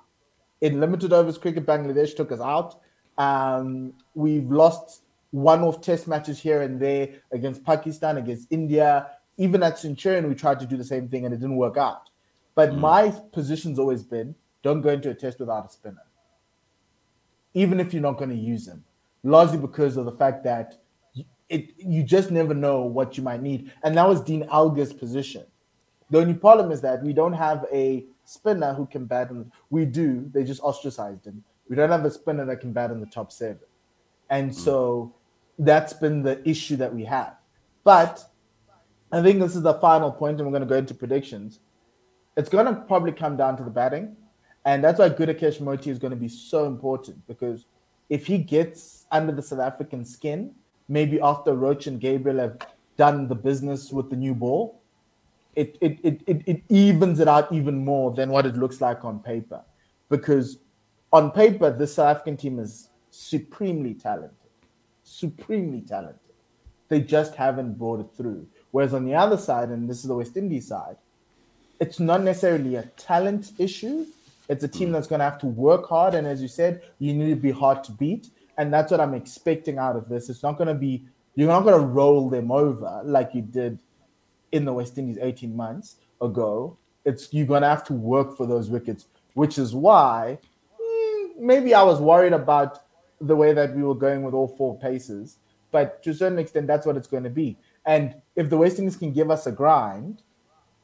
in 0.59 0.81
limited 0.81 1.13
overs 1.13 1.37
cricket. 1.37 1.65
Bangladesh 1.65 2.15
took 2.15 2.31
us 2.31 2.41
out. 2.41 2.81
Um, 3.17 3.93
we've 4.15 4.51
lost 4.51 5.03
one-off 5.29 5.81
test 5.81 6.07
matches 6.07 6.39
here 6.39 6.61
and 6.63 6.79
there 6.79 7.09
against 7.31 7.63
Pakistan, 7.63 8.17
against 8.17 8.51
India. 8.51 9.11
Even 9.37 9.63
at 9.63 9.79
Centurion, 9.79 10.27
we 10.27 10.35
tried 10.35 10.59
to 10.59 10.65
do 10.65 10.75
the 10.75 10.83
same 10.83 11.07
thing 11.07 11.23
and 11.23 11.33
it 11.33 11.37
didn't 11.37 11.55
work 11.55 11.77
out. 11.77 12.09
But 12.53 12.75
my 12.75 13.13
position's 13.31 13.79
always 13.79 14.03
been: 14.03 14.35
don't 14.61 14.81
go 14.81 14.89
into 14.89 15.09
a 15.09 15.13
test 15.13 15.39
without 15.39 15.65
a 15.65 15.69
spinner, 15.69 16.03
even 17.53 17.79
if 17.79 17.93
you're 17.93 18.01
not 18.01 18.17
going 18.17 18.29
to 18.29 18.35
use 18.35 18.67
him. 18.67 18.83
Largely 19.23 19.57
because 19.57 19.97
of 19.97 20.05
the 20.05 20.11
fact 20.11 20.43
that 20.43 20.81
it 21.47 21.73
you 21.77 22.03
just 22.03 22.29
never 22.29 22.53
know 22.53 22.81
what 22.81 23.17
you 23.17 23.23
might 23.23 23.41
need, 23.41 23.71
and 23.83 23.95
that 23.97 24.07
was 24.07 24.19
Dean 24.21 24.43
Elgar's 24.49 24.91
position. 24.91 25.45
The 26.09 26.19
only 26.19 26.33
problem 26.33 26.71
is 26.71 26.81
that 26.81 27.01
we 27.01 27.13
don't 27.13 27.33
have 27.33 27.65
a 27.71 28.05
spinner 28.31 28.73
who 28.73 28.85
can 28.85 29.05
bat 29.05 29.29
in 29.29 29.39
the, 29.39 29.45
we 29.69 29.85
do, 29.85 30.29
they 30.33 30.43
just 30.43 30.61
ostracized 30.61 31.25
him. 31.25 31.43
We 31.69 31.75
don't 31.75 31.89
have 31.89 32.05
a 32.05 32.11
spinner 32.11 32.45
that 32.45 32.61
can 32.61 32.71
bat 32.71 32.91
in 32.91 32.99
the 32.99 33.05
top 33.05 33.31
seven. 33.31 33.59
And 34.29 34.51
hmm. 34.51 34.57
so 34.57 35.13
that's 35.59 35.93
been 35.93 36.23
the 36.23 36.47
issue 36.47 36.77
that 36.77 36.93
we 36.93 37.03
have. 37.05 37.35
But 37.83 38.23
I 39.11 39.21
think 39.21 39.39
this 39.39 39.55
is 39.55 39.63
the 39.63 39.73
final 39.75 40.11
point, 40.11 40.39
and 40.39 40.47
we're 40.47 40.57
going 40.57 40.67
to 40.67 40.73
go 40.73 40.77
into 40.77 40.93
predictions. 40.93 41.59
It's 42.37 42.49
going 42.49 42.65
to 42.65 42.73
probably 42.73 43.11
come 43.11 43.35
down 43.35 43.57
to 43.57 43.63
the 43.63 43.69
batting. 43.69 44.15
And 44.63 44.83
that's 44.83 44.99
why 44.99 45.09
Gudakesh 45.09 45.59
Motie 45.59 45.87
is 45.87 45.99
going 45.99 46.11
to 46.11 46.17
be 46.17 46.29
so 46.29 46.65
important 46.65 47.25
because 47.27 47.65
if 48.09 48.27
he 48.27 48.37
gets 48.37 49.05
under 49.11 49.31
the 49.31 49.41
South 49.41 49.59
African 49.59 50.05
skin, 50.05 50.53
maybe 50.87 51.19
after 51.19 51.53
Roach 51.55 51.87
and 51.87 51.99
Gabriel 51.99 52.39
have 52.39 52.57
done 52.95 53.27
the 53.27 53.35
business 53.35 53.91
with 53.91 54.09
the 54.09 54.15
new 54.15 54.35
ball, 54.35 54.80
it, 55.55 55.77
it, 55.81 55.99
it, 56.03 56.21
it, 56.27 56.41
it 56.45 56.63
evens 56.69 57.19
it 57.19 57.27
out 57.27 57.51
even 57.51 57.83
more 57.83 58.11
than 58.11 58.29
what 58.29 58.45
it 58.45 58.55
looks 58.55 58.79
like 58.79 59.03
on 59.03 59.19
paper. 59.19 59.61
Because 60.09 60.59
on 61.11 61.31
paper, 61.31 61.71
the 61.71 61.87
South 61.87 62.17
African 62.17 62.37
team 62.37 62.59
is 62.59 62.89
supremely 63.09 63.93
talented, 63.93 64.31
supremely 65.03 65.81
talented. 65.81 66.19
They 66.87 67.01
just 67.01 67.35
haven't 67.35 67.77
brought 67.77 67.99
it 67.99 68.07
through. 68.15 68.47
Whereas 68.71 68.93
on 68.93 69.05
the 69.05 69.15
other 69.15 69.37
side, 69.37 69.69
and 69.69 69.89
this 69.89 69.97
is 69.97 70.03
the 70.03 70.15
West 70.15 70.37
Indies 70.37 70.67
side, 70.67 70.97
it's 71.79 71.99
not 71.99 72.21
necessarily 72.21 72.75
a 72.75 72.83
talent 72.95 73.51
issue. 73.57 74.05
It's 74.47 74.63
a 74.63 74.67
team 74.67 74.89
hmm. 74.89 74.93
that's 74.93 75.07
going 75.07 75.19
to 75.19 75.25
have 75.25 75.39
to 75.39 75.47
work 75.47 75.87
hard. 75.89 76.13
And 76.13 76.27
as 76.27 76.41
you 76.41 76.47
said, 76.47 76.81
you 76.99 77.13
need 77.13 77.29
to 77.29 77.35
be 77.35 77.51
hard 77.51 77.83
to 77.85 77.91
beat. 77.91 78.29
And 78.57 78.73
that's 78.73 78.91
what 78.91 78.99
I'm 78.99 79.13
expecting 79.13 79.77
out 79.77 79.95
of 79.95 80.07
this. 80.07 80.29
It's 80.29 80.43
not 80.43 80.57
going 80.57 80.67
to 80.67 80.73
be, 80.73 81.03
you're 81.35 81.47
not 81.47 81.63
going 81.63 81.79
to 81.79 81.87
roll 81.87 82.29
them 82.29 82.51
over 82.51 83.01
like 83.03 83.31
you 83.33 83.41
did 83.41 83.79
in 84.51 84.65
the 84.65 84.73
West 84.73 84.97
Indies 84.97 85.17
18 85.21 85.55
months 85.55 85.97
ago. 86.21 86.77
It's 87.05 87.33
you're 87.33 87.47
to 87.59 87.67
have 87.67 87.83
to 87.85 87.93
work 87.93 88.37
for 88.37 88.45
those 88.45 88.69
wickets, 88.69 89.07
which 89.33 89.57
is 89.57 89.73
why 89.73 90.37
mm, 90.79 91.29
maybe 91.39 91.73
I 91.73 91.83
was 91.83 91.99
worried 91.99 92.33
about 92.33 92.79
the 93.19 93.35
way 93.35 93.53
that 93.53 93.75
we 93.75 93.83
were 93.83 93.95
going 93.95 94.23
with 94.23 94.33
all 94.33 94.47
four 94.47 94.77
paces. 94.77 95.37
But 95.71 96.03
to 96.03 96.11
a 96.11 96.13
certain 96.13 96.37
extent, 96.37 96.67
that's 96.67 96.85
what 96.85 96.97
it's 96.97 97.07
going 97.07 97.23
to 97.23 97.29
be. 97.29 97.57
And 97.85 98.15
if 98.35 98.49
the 98.49 98.57
West 98.57 98.77
Indies 98.77 98.97
can 98.97 99.13
give 99.13 99.31
us 99.31 99.47
a 99.47 99.51
grind, 99.51 100.21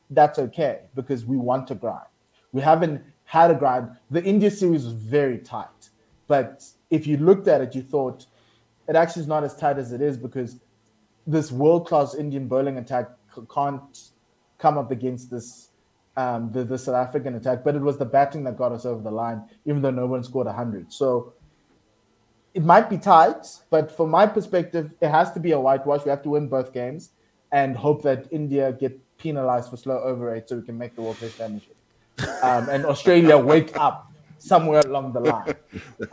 that's 0.09 0.39
okay 0.39 0.81
because 0.95 1.25
we 1.25 1.37
want 1.37 1.67
to 1.67 1.75
grind. 1.75 2.07
We 2.53 2.61
haven't 2.61 3.03
had 3.25 3.51
a 3.51 3.55
grind. 3.55 3.89
The 4.09 4.23
India 4.23 4.49
series 4.49 4.85
was 4.85 4.93
very 4.93 5.37
tight, 5.39 5.89
but 6.27 6.63
if 6.89 7.05
you 7.05 7.17
looked 7.17 7.47
at 7.47 7.61
it, 7.61 7.75
you 7.75 7.81
thought 7.81 8.25
it 8.87 8.95
actually 8.95 9.23
is 9.23 9.27
not 9.27 9.43
as 9.43 9.55
tight 9.55 9.77
as 9.77 9.91
it 9.91 10.01
is 10.01 10.17
because 10.17 10.57
this 11.25 11.51
world-class 11.51 12.15
Indian 12.15 12.47
bowling 12.47 12.77
attack 12.77 13.09
can't 13.43 13.97
come 14.57 14.77
up 14.77 14.91
against 14.91 15.29
this 15.29 15.69
um, 16.17 16.51
the, 16.51 16.63
the 16.63 16.77
South 16.77 16.95
African 16.95 17.35
attack. 17.35 17.63
But 17.63 17.75
it 17.75 17.81
was 17.81 17.97
the 17.97 18.05
batting 18.05 18.43
that 18.45 18.57
got 18.57 18.71
us 18.71 18.85
over 18.85 19.01
the 19.01 19.11
line, 19.11 19.43
even 19.65 19.81
though 19.81 19.91
no 19.91 20.07
one 20.07 20.23
scored 20.23 20.47
hundred. 20.47 20.91
So 20.91 21.33
it 22.53 22.63
might 22.63 22.89
be 22.89 22.97
tight, 22.97 23.45
but 23.69 23.95
from 23.95 24.09
my 24.09 24.25
perspective, 24.25 24.95
it 24.99 25.09
has 25.09 25.31
to 25.33 25.39
be 25.39 25.51
a 25.51 25.59
whitewash. 25.59 26.03
We 26.03 26.09
have 26.09 26.23
to 26.23 26.29
win 26.29 26.47
both 26.47 26.73
games 26.73 27.11
and 27.51 27.77
hope 27.77 28.01
that 28.01 28.27
India 28.31 28.73
get 28.73 28.99
penalized 29.19 29.69
for 29.69 29.77
slow 29.77 29.99
over 29.99 30.25
rate 30.31 30.49
so 30.49 30.57
we 30.57 30.63
can 30.63 30.77
make 30.77 30.95
the 30.95 31.01
World 31.03 31.19
Test 31.19 31.37
Championship. 31.37 31.77
Um, 32.41 32.67
and 32.69 32.85
Australia 32.85 33.37
wake 33.53 33.77
up 33.77 34.11
somewhere 34.39 34.81
along 34.81 35.13
the 35.13 35.19
line. 35.19 35.55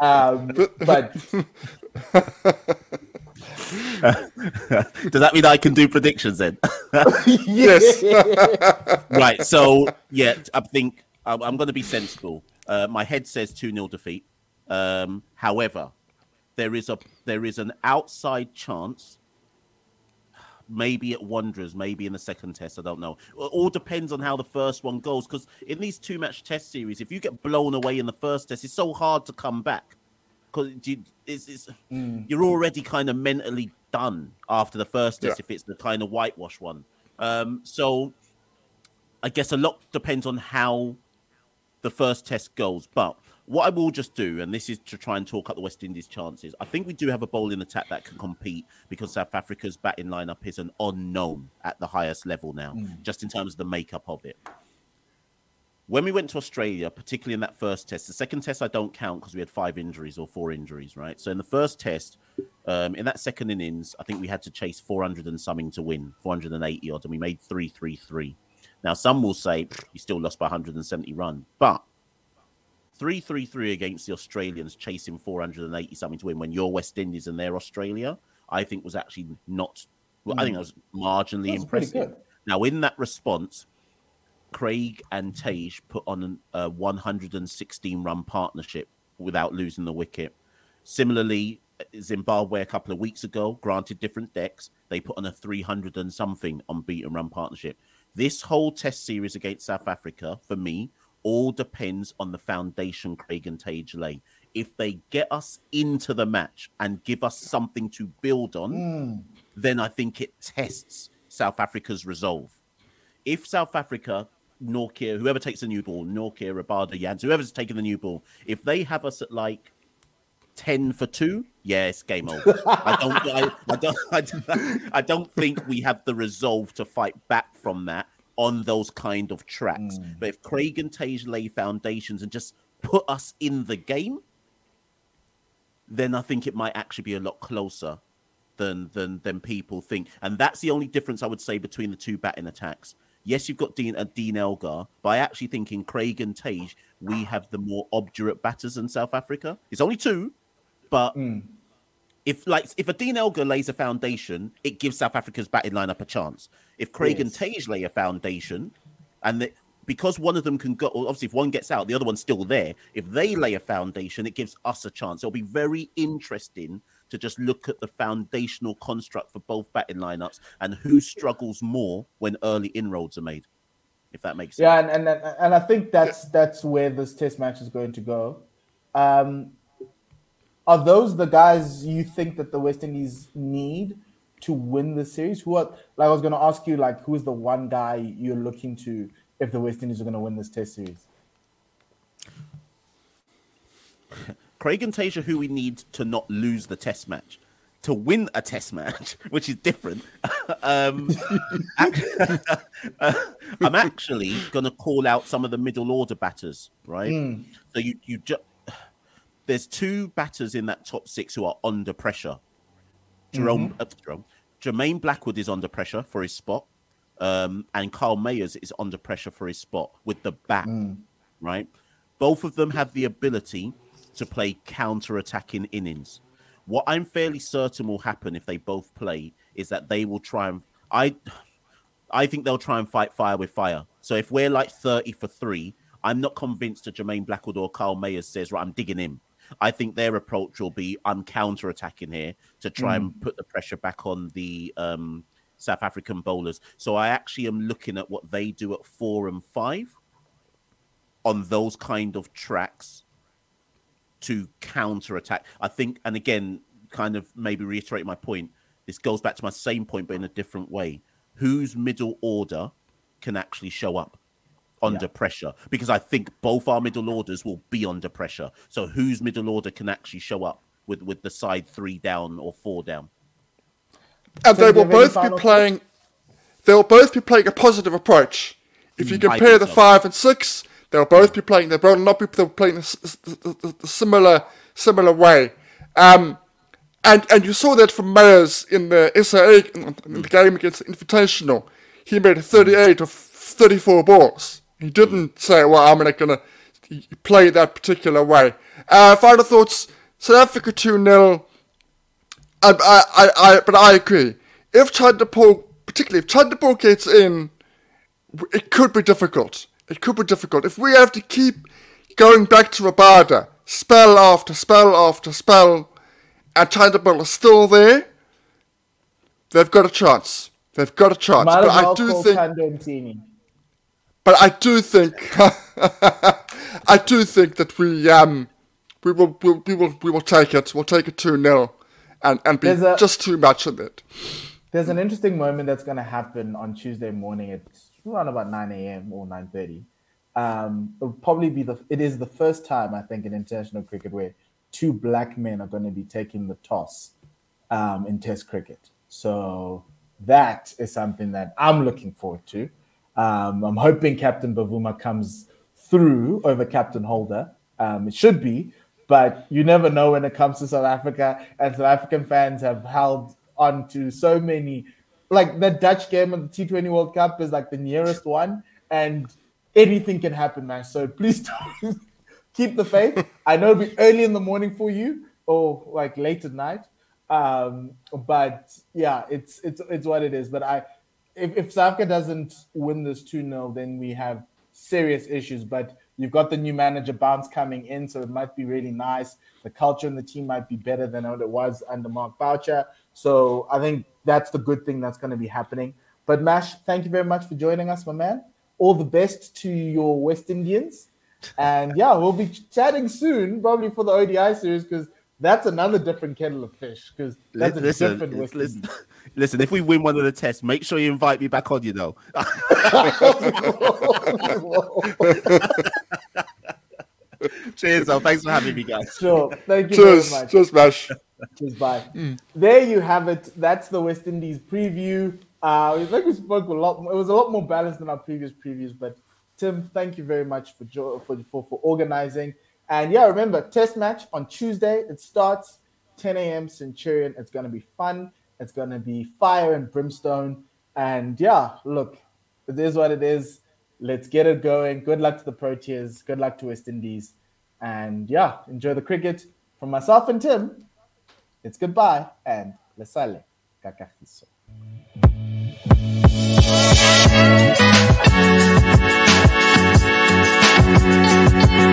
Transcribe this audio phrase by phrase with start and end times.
[0.00, 0.50] Um,
[0.80, 1.16] but
[4.01, 6.59] Does that mean I can do predictions then?
[7.26, 8.03] Yes.
[9.11, 9.42] right.
[9.42, 12.45] So yeah, I think I'm, I'm going to be sensible.
[12.68, 14.24] Uh, my head says two 0 defeat.
[14.68, 15.90] Um, however,
[16.57, 19.18] there is a there is an outside chance.
[20.66, 22.78] Maybe at Wanderers, maybe in the second test.
[22.78, 23.18] I don't know.
[23.32, 25.26] It all depends on how the first one goes.
[25.26, 28.49] Because in these two match test series, if you get blown away in the first
[28.49, 29.93] test, it's so hard to come back.
[30.55, 30.72] Because
[31.26, 35.44] it's, it's you're already kind of mentally done after the first test Yeah.
[35.44, 36.84] if it's the kind of whitewash one.
[37.18, 38.12] Um, so
[39.22, 40.96] I guess a lot depends on how
[41.82, 42.86] the first test goes.
[42.94, 45.62] But what I will just do, and this is to try and talk up the
[45.62, 49.12] West Indies' chances, I think we do have a bowling attack that can compete because
[49.12, 53.55] South Africa's batting lineup is an unknown at the highest level now, just in terms
[53.55, 54.38] of the makeup of it.
[55.87, 58.93] When we went to Australia, particularly in that first test, the second test I don't
[58.93, 61.20] count because we had five injuries or four injuries, right?
[61.20, 62.16] So in the first test,
[62.66, 65.82] um, in that second innings, I think we had to chase 400 and something to
[65.82, 68.35] win, 480 odd, and we made 333.
[68.82, 71.82] Now, some will say you still lost by 170 run, but
[72.95, 77.57] 333 against the Australians chasing 480 something to win when you're West Indies and they're
[77.57, 78.18] Australia,
[78.49, 79.85] I think was actually not,
[80.24, 82.14] well, I think that was marginally That's impressive.
[82.47, 83.66] Now, in that response,
[84.55, 88.88] Kraigg and Tage put on a 116 run partnership
[89.18, 90.32] without losing the wicket.
[90.84, 91.61] Similarly,
[92.00, 96.12] Zimbabwe a couple of weeks ago, granted different decks, they put on a 300 and
[96.12, 97.76] something unbeaten run partnership.
[98.14, 100.92] This whole test series against South Africa, for me,
[101.24, 104.22] all depends on the foundation Kraigg and Tage lay.
[104.55, 109.14] If they get us into the match and give us something to build on, hmm.
[109.61, 112.52] then I think it tests South Africa's resolve.
[113.24, 114.28] If South Africa,
[114.64, 118.62] Nortje, whoever takes the new ball, Nortje, Rabada, Yans, whoever's taking the new ball, if
[118.62, 119.72] they have us at like
[120.56, 122.60] ten for two, yeah, it's game over.
[122.66, 126.84] I don't, I, I don't, I don't, I don't think we have the resolve to
[126.84, 128.06] fight back from that
[128.36, 129.98] on those kind of tracks.
[129.98, 130.16] Mm.
[130.18, 134.20] But if Kraigg and Tage lay foundations and just put us in the game,
[135.88, 137.98] then I think it might actually be a lot closer
[138.56, 140.08] than than than people think.
[140.22, 142.94] And that's the only difference I would say between the two batting attacks.
[143.24, 146.76] Yes, you've got Dean, uh, Dean Elgar, but I actually think in Kraigg and Tage,
[147.00, 149.58] we have the more obdurate batters in South Africa.
[149.70, 150.32] It's only two,
[150.90, 151.42] but mm.
[152.26, 156.00] if like if a Dean Elgar lays a foundation, it gives South Africa's batting lineup
[156.00, 156.50] a chance.
[156.76, 157.20] If Kraigg yes.
[157.20, 158.72] and Tage lay a foundation,
[159.22, 159.52] and the,
[159.86, 162.44] because one of them can go, obviously, if one gets out, the other one's still
[162.44, 162.74] there.
[162.94, 165.22] If they lay a foundation, it gives us a chance.
[165.22, 166.82] It'll be very interesting
[167.14, 172.04] to just look at the foundational construct for both batting lineups and who struggles more
[172.18, 173.46] when early inroads are made.
[174.12, 174.64] If that makes sense.
[174.64, 178.00] Yeah, and and, and I think that's that's where this test match is going to
[178.00, 178.42] go.
[178.94, 179.52] Um,
[180.66, 183.98] are those the guys you think that the West Indies need
[184.42, 185.40] to win the series?
[185.40, 187.96] Who are like I was going to ask you, like who is the one guy
[187.96, 189.10] you're looking to
[189.40, 191.06] if the West Indies are going to win this Test series?
[194.64, 197.38] Kraigg and Tasia, who we need to not lose the Test match.
[197.82, 200.02] To win a test match, which is different,
[200.62, 201.10] um,
[201.78, 207.12] I'm actually going to call out some of the middle order batters, right?
[207.12, 207.44] Mm.
[207.74, 208.40] So you you just
[209.44, 212.38] there's two batters in that top six who are under pressure.
[213.32, 213.82] Jerome, mm-hmm.
[213.82, 214.24] uh, Jerome
[214.62, 216.64] Jermaine Blackwood is under pressure for his spot,
[217.20, 220.96] um, and Kyle Mayers is under pressure for his spot with the bat, mm.
[221.42, 221.68] right?
[222.18, 223.74] Both of them have the ability
[224.14, 226.20] to play counter-attacking innings.
[226.66, 230.48] What I'm fairly certain will happen if they both play is that they will try
[230.48, 231.16] and I,
[232.10, 233.84] I think they'll try and fight fire with fire.
[234.00, 237.96] So if we're like 30 for three, I'm not convinced that Jermaine Blackwood or Kyle
[237.96, 239.20] Mayers says, right, I'm digging him.
[239.60, 243.02] I think their approach will be I'm counter attacking here to try mm.
[243.02, 245.24] and put the pressure back on the um,
[245.56, 246.60] South African bowlers.
[246.76, 249.94] So I actually am looking at what they do at four and five
[251.24, 253.03] on those kind of tracks
[254.24, 255.46] to counter attack.
[255.60, 256.60] I think, and again,
[256.90, 258.50] kind of maybe reiterate my point.
[258.86, 261.02] This goes back to my same point, but in a different way.
[261.34, 262.70] Whose middle order
[263.20, 264.18] can actually show up?
[264.82, 265.08] under yeah.
[265.14, 268.50] pressure because I think both our middle orders will be under pressure.
[268.68, 272.52] So whose middle order can actually show up with with the side three down or
[272.52, 273.08] four down?
[274.44, 275.80] And they will both be playing.
[276.64, 278.58] They'll both be playing a positive approach.
[278.96, 279.72] If you mm, compare the so.
[279.72, 280.64] five and six,
[280.95, 281.70] they'll both be playing.
[281.70, 285.51] They will both not be they'll playing the similar similar way.
[285.97, 286.38] Um,
[287.03, 290.84] and and you saw that from Mayers in the SAA in, the game against the
[290.84, 291.66] Invitational.
[292.05, 294.62] He made 38 of 34 balls.
[294.78, 298.55] He didn't say, well, I'm not going to play that particular way.
[298.88, 299.88] Uh, final thoughts
[300.18, 301.47] South Africa 2 0.
[302.62, 304.36] I, I, I, but I agree.
[304.72, 307.51] If Chanderpaul, particularly if Chanderpaul gets in,
[308.53, 309.66] it could be difficult.
[309.89, 310.64] It could be difficult.
[310.64, 311.66] If we have to keep
[312.16, 315.91] going back to Rabada, spell after spell after spell,
[316.57, 318.07] and Chanderpaul is still there,
[319.51, 320.51] they've got a chance.
[320.74, 321.47] They've got a chance.
[321.47, 323.20] Might but I do think.
[324.24, 325.14] But I do think,
[326.89, 328.49] I do think that we um
[329.05, 330.74] we will we, we will we will take it.
[330.74, 331.72] We'll take it two 0
[332.22, 334.03] and and be a, just too much of it.
[334.72, 337.61] There's an interesting moment that's going to happen on Tuesday morning at
[338.07, 339.12] around about nine a.m.
[339.12, 339.84] or nine thirty.
[340.36, 344.12] Um, it'll probably be the it is the first time I think in international cricket
[344.12, 344.34] where
[344.72, 347.12] two black men are going to be taking the toss
[347.70, 348.90] um, in Test cricket.
[349.09, 349.84] So
[350.20, 352.68] that is something that I'm looking forward to.
[353.16, 357.52] Um, I'm hoping Captain Bavuma comes through over Captain Holder.
[357.78, 358.72] Um, it should be,
[359.07, 361.46] but you never know when it comes to South Africa.
[361.61, 364.86] And South African fans have held on to so many.
[365.30, 369.26] Like the Dutch game of the T20 World Cup is like the nearest one, and
[369.74, 370.84] anything can happen, man.
[370.84, 371.48] So please
[372.54, 373.26] keep the faith.
[373.46, 376.86] I know it'll be early in the morning for you, or like late at night.
[377.30, 380.48] Um, but yeah, it's it's it's what it is.
[380.48, 380.84] But I
[381.36, 385.64] if, if South Africa doesn't win this 2 0, then we have serious issues.
[385.64, 389.36] But you've got the new manager bounce coming in, so it might be really nice.
[389.62, 392.86] The culture in the team might be better than what it was under Mark Boucher.
[393.14, 395.94] So I think that's the good thing that's going to be happening.
[396.26, 398.44] But Mash, thank you very much for joining us, my man.
[398.78, 401.08] All the best to your West Indians.
[401.58, 405.08] And yeah, we'll be chatting soon, probably for the ODI series, because
[405.40, 407.12] that's another different kettle of fish.
[407.14, 408.88] Because that's listen, a different West listen,
[409.36, 411.82] Listen, if we win one of the tests, make sure you invite me back on.
[411.82, 412.16] You know.
[417.85, 417.97] Cheers.
[417.97, 418.20] Cheers, though.
[418.20, 419.16] Thanks for having me, guys.
[419.20, 419.51] Sure.
[419.66, 420.51] Thank you Cheers, very much.
[420.53, 421.11] cheers, Mash.
[421.59, 422.03] Cheers, bye.
[422.55, 423.51] There you have it.
[423.57, 425.39] That's the West Indies preview.
[425.62, 426.99] Uh, I think we spoke a lot.
[427.01, 428.93] It was a lot more balanced than our previous previews.
[428.99, 429.18] But
[429.57, 432.55] Tim, thank you very much for jo- for, for for organizing.
[432.89, 435.05] And yeah, remember test match on Tuesday.
[435.09, 435.78] It starts
[436.18, 436.68] 10 a.m.
[436.68, 437.35] Centurion.
[437.39, 438.30] It's gonna be fun.
[438.61, 440.64] It's gonna be fire and brimstone.
[440.97, 442.18] And yeah, look,
[442.68, 443.61] it is what it is.
[444.01, 445.03] Let's get it going.
[445.03, 446.24] Good luck to the Proteas.
[446.24, 447.35] Good luck to West Indies.
[447.85, 449.45] And yeah, enjoy the cricket.
[449.78, 450.87] From myself and Tim,
[451.62, 453.45] it's goodbye and le sale.
[453.85, 454.45] Kakahiso.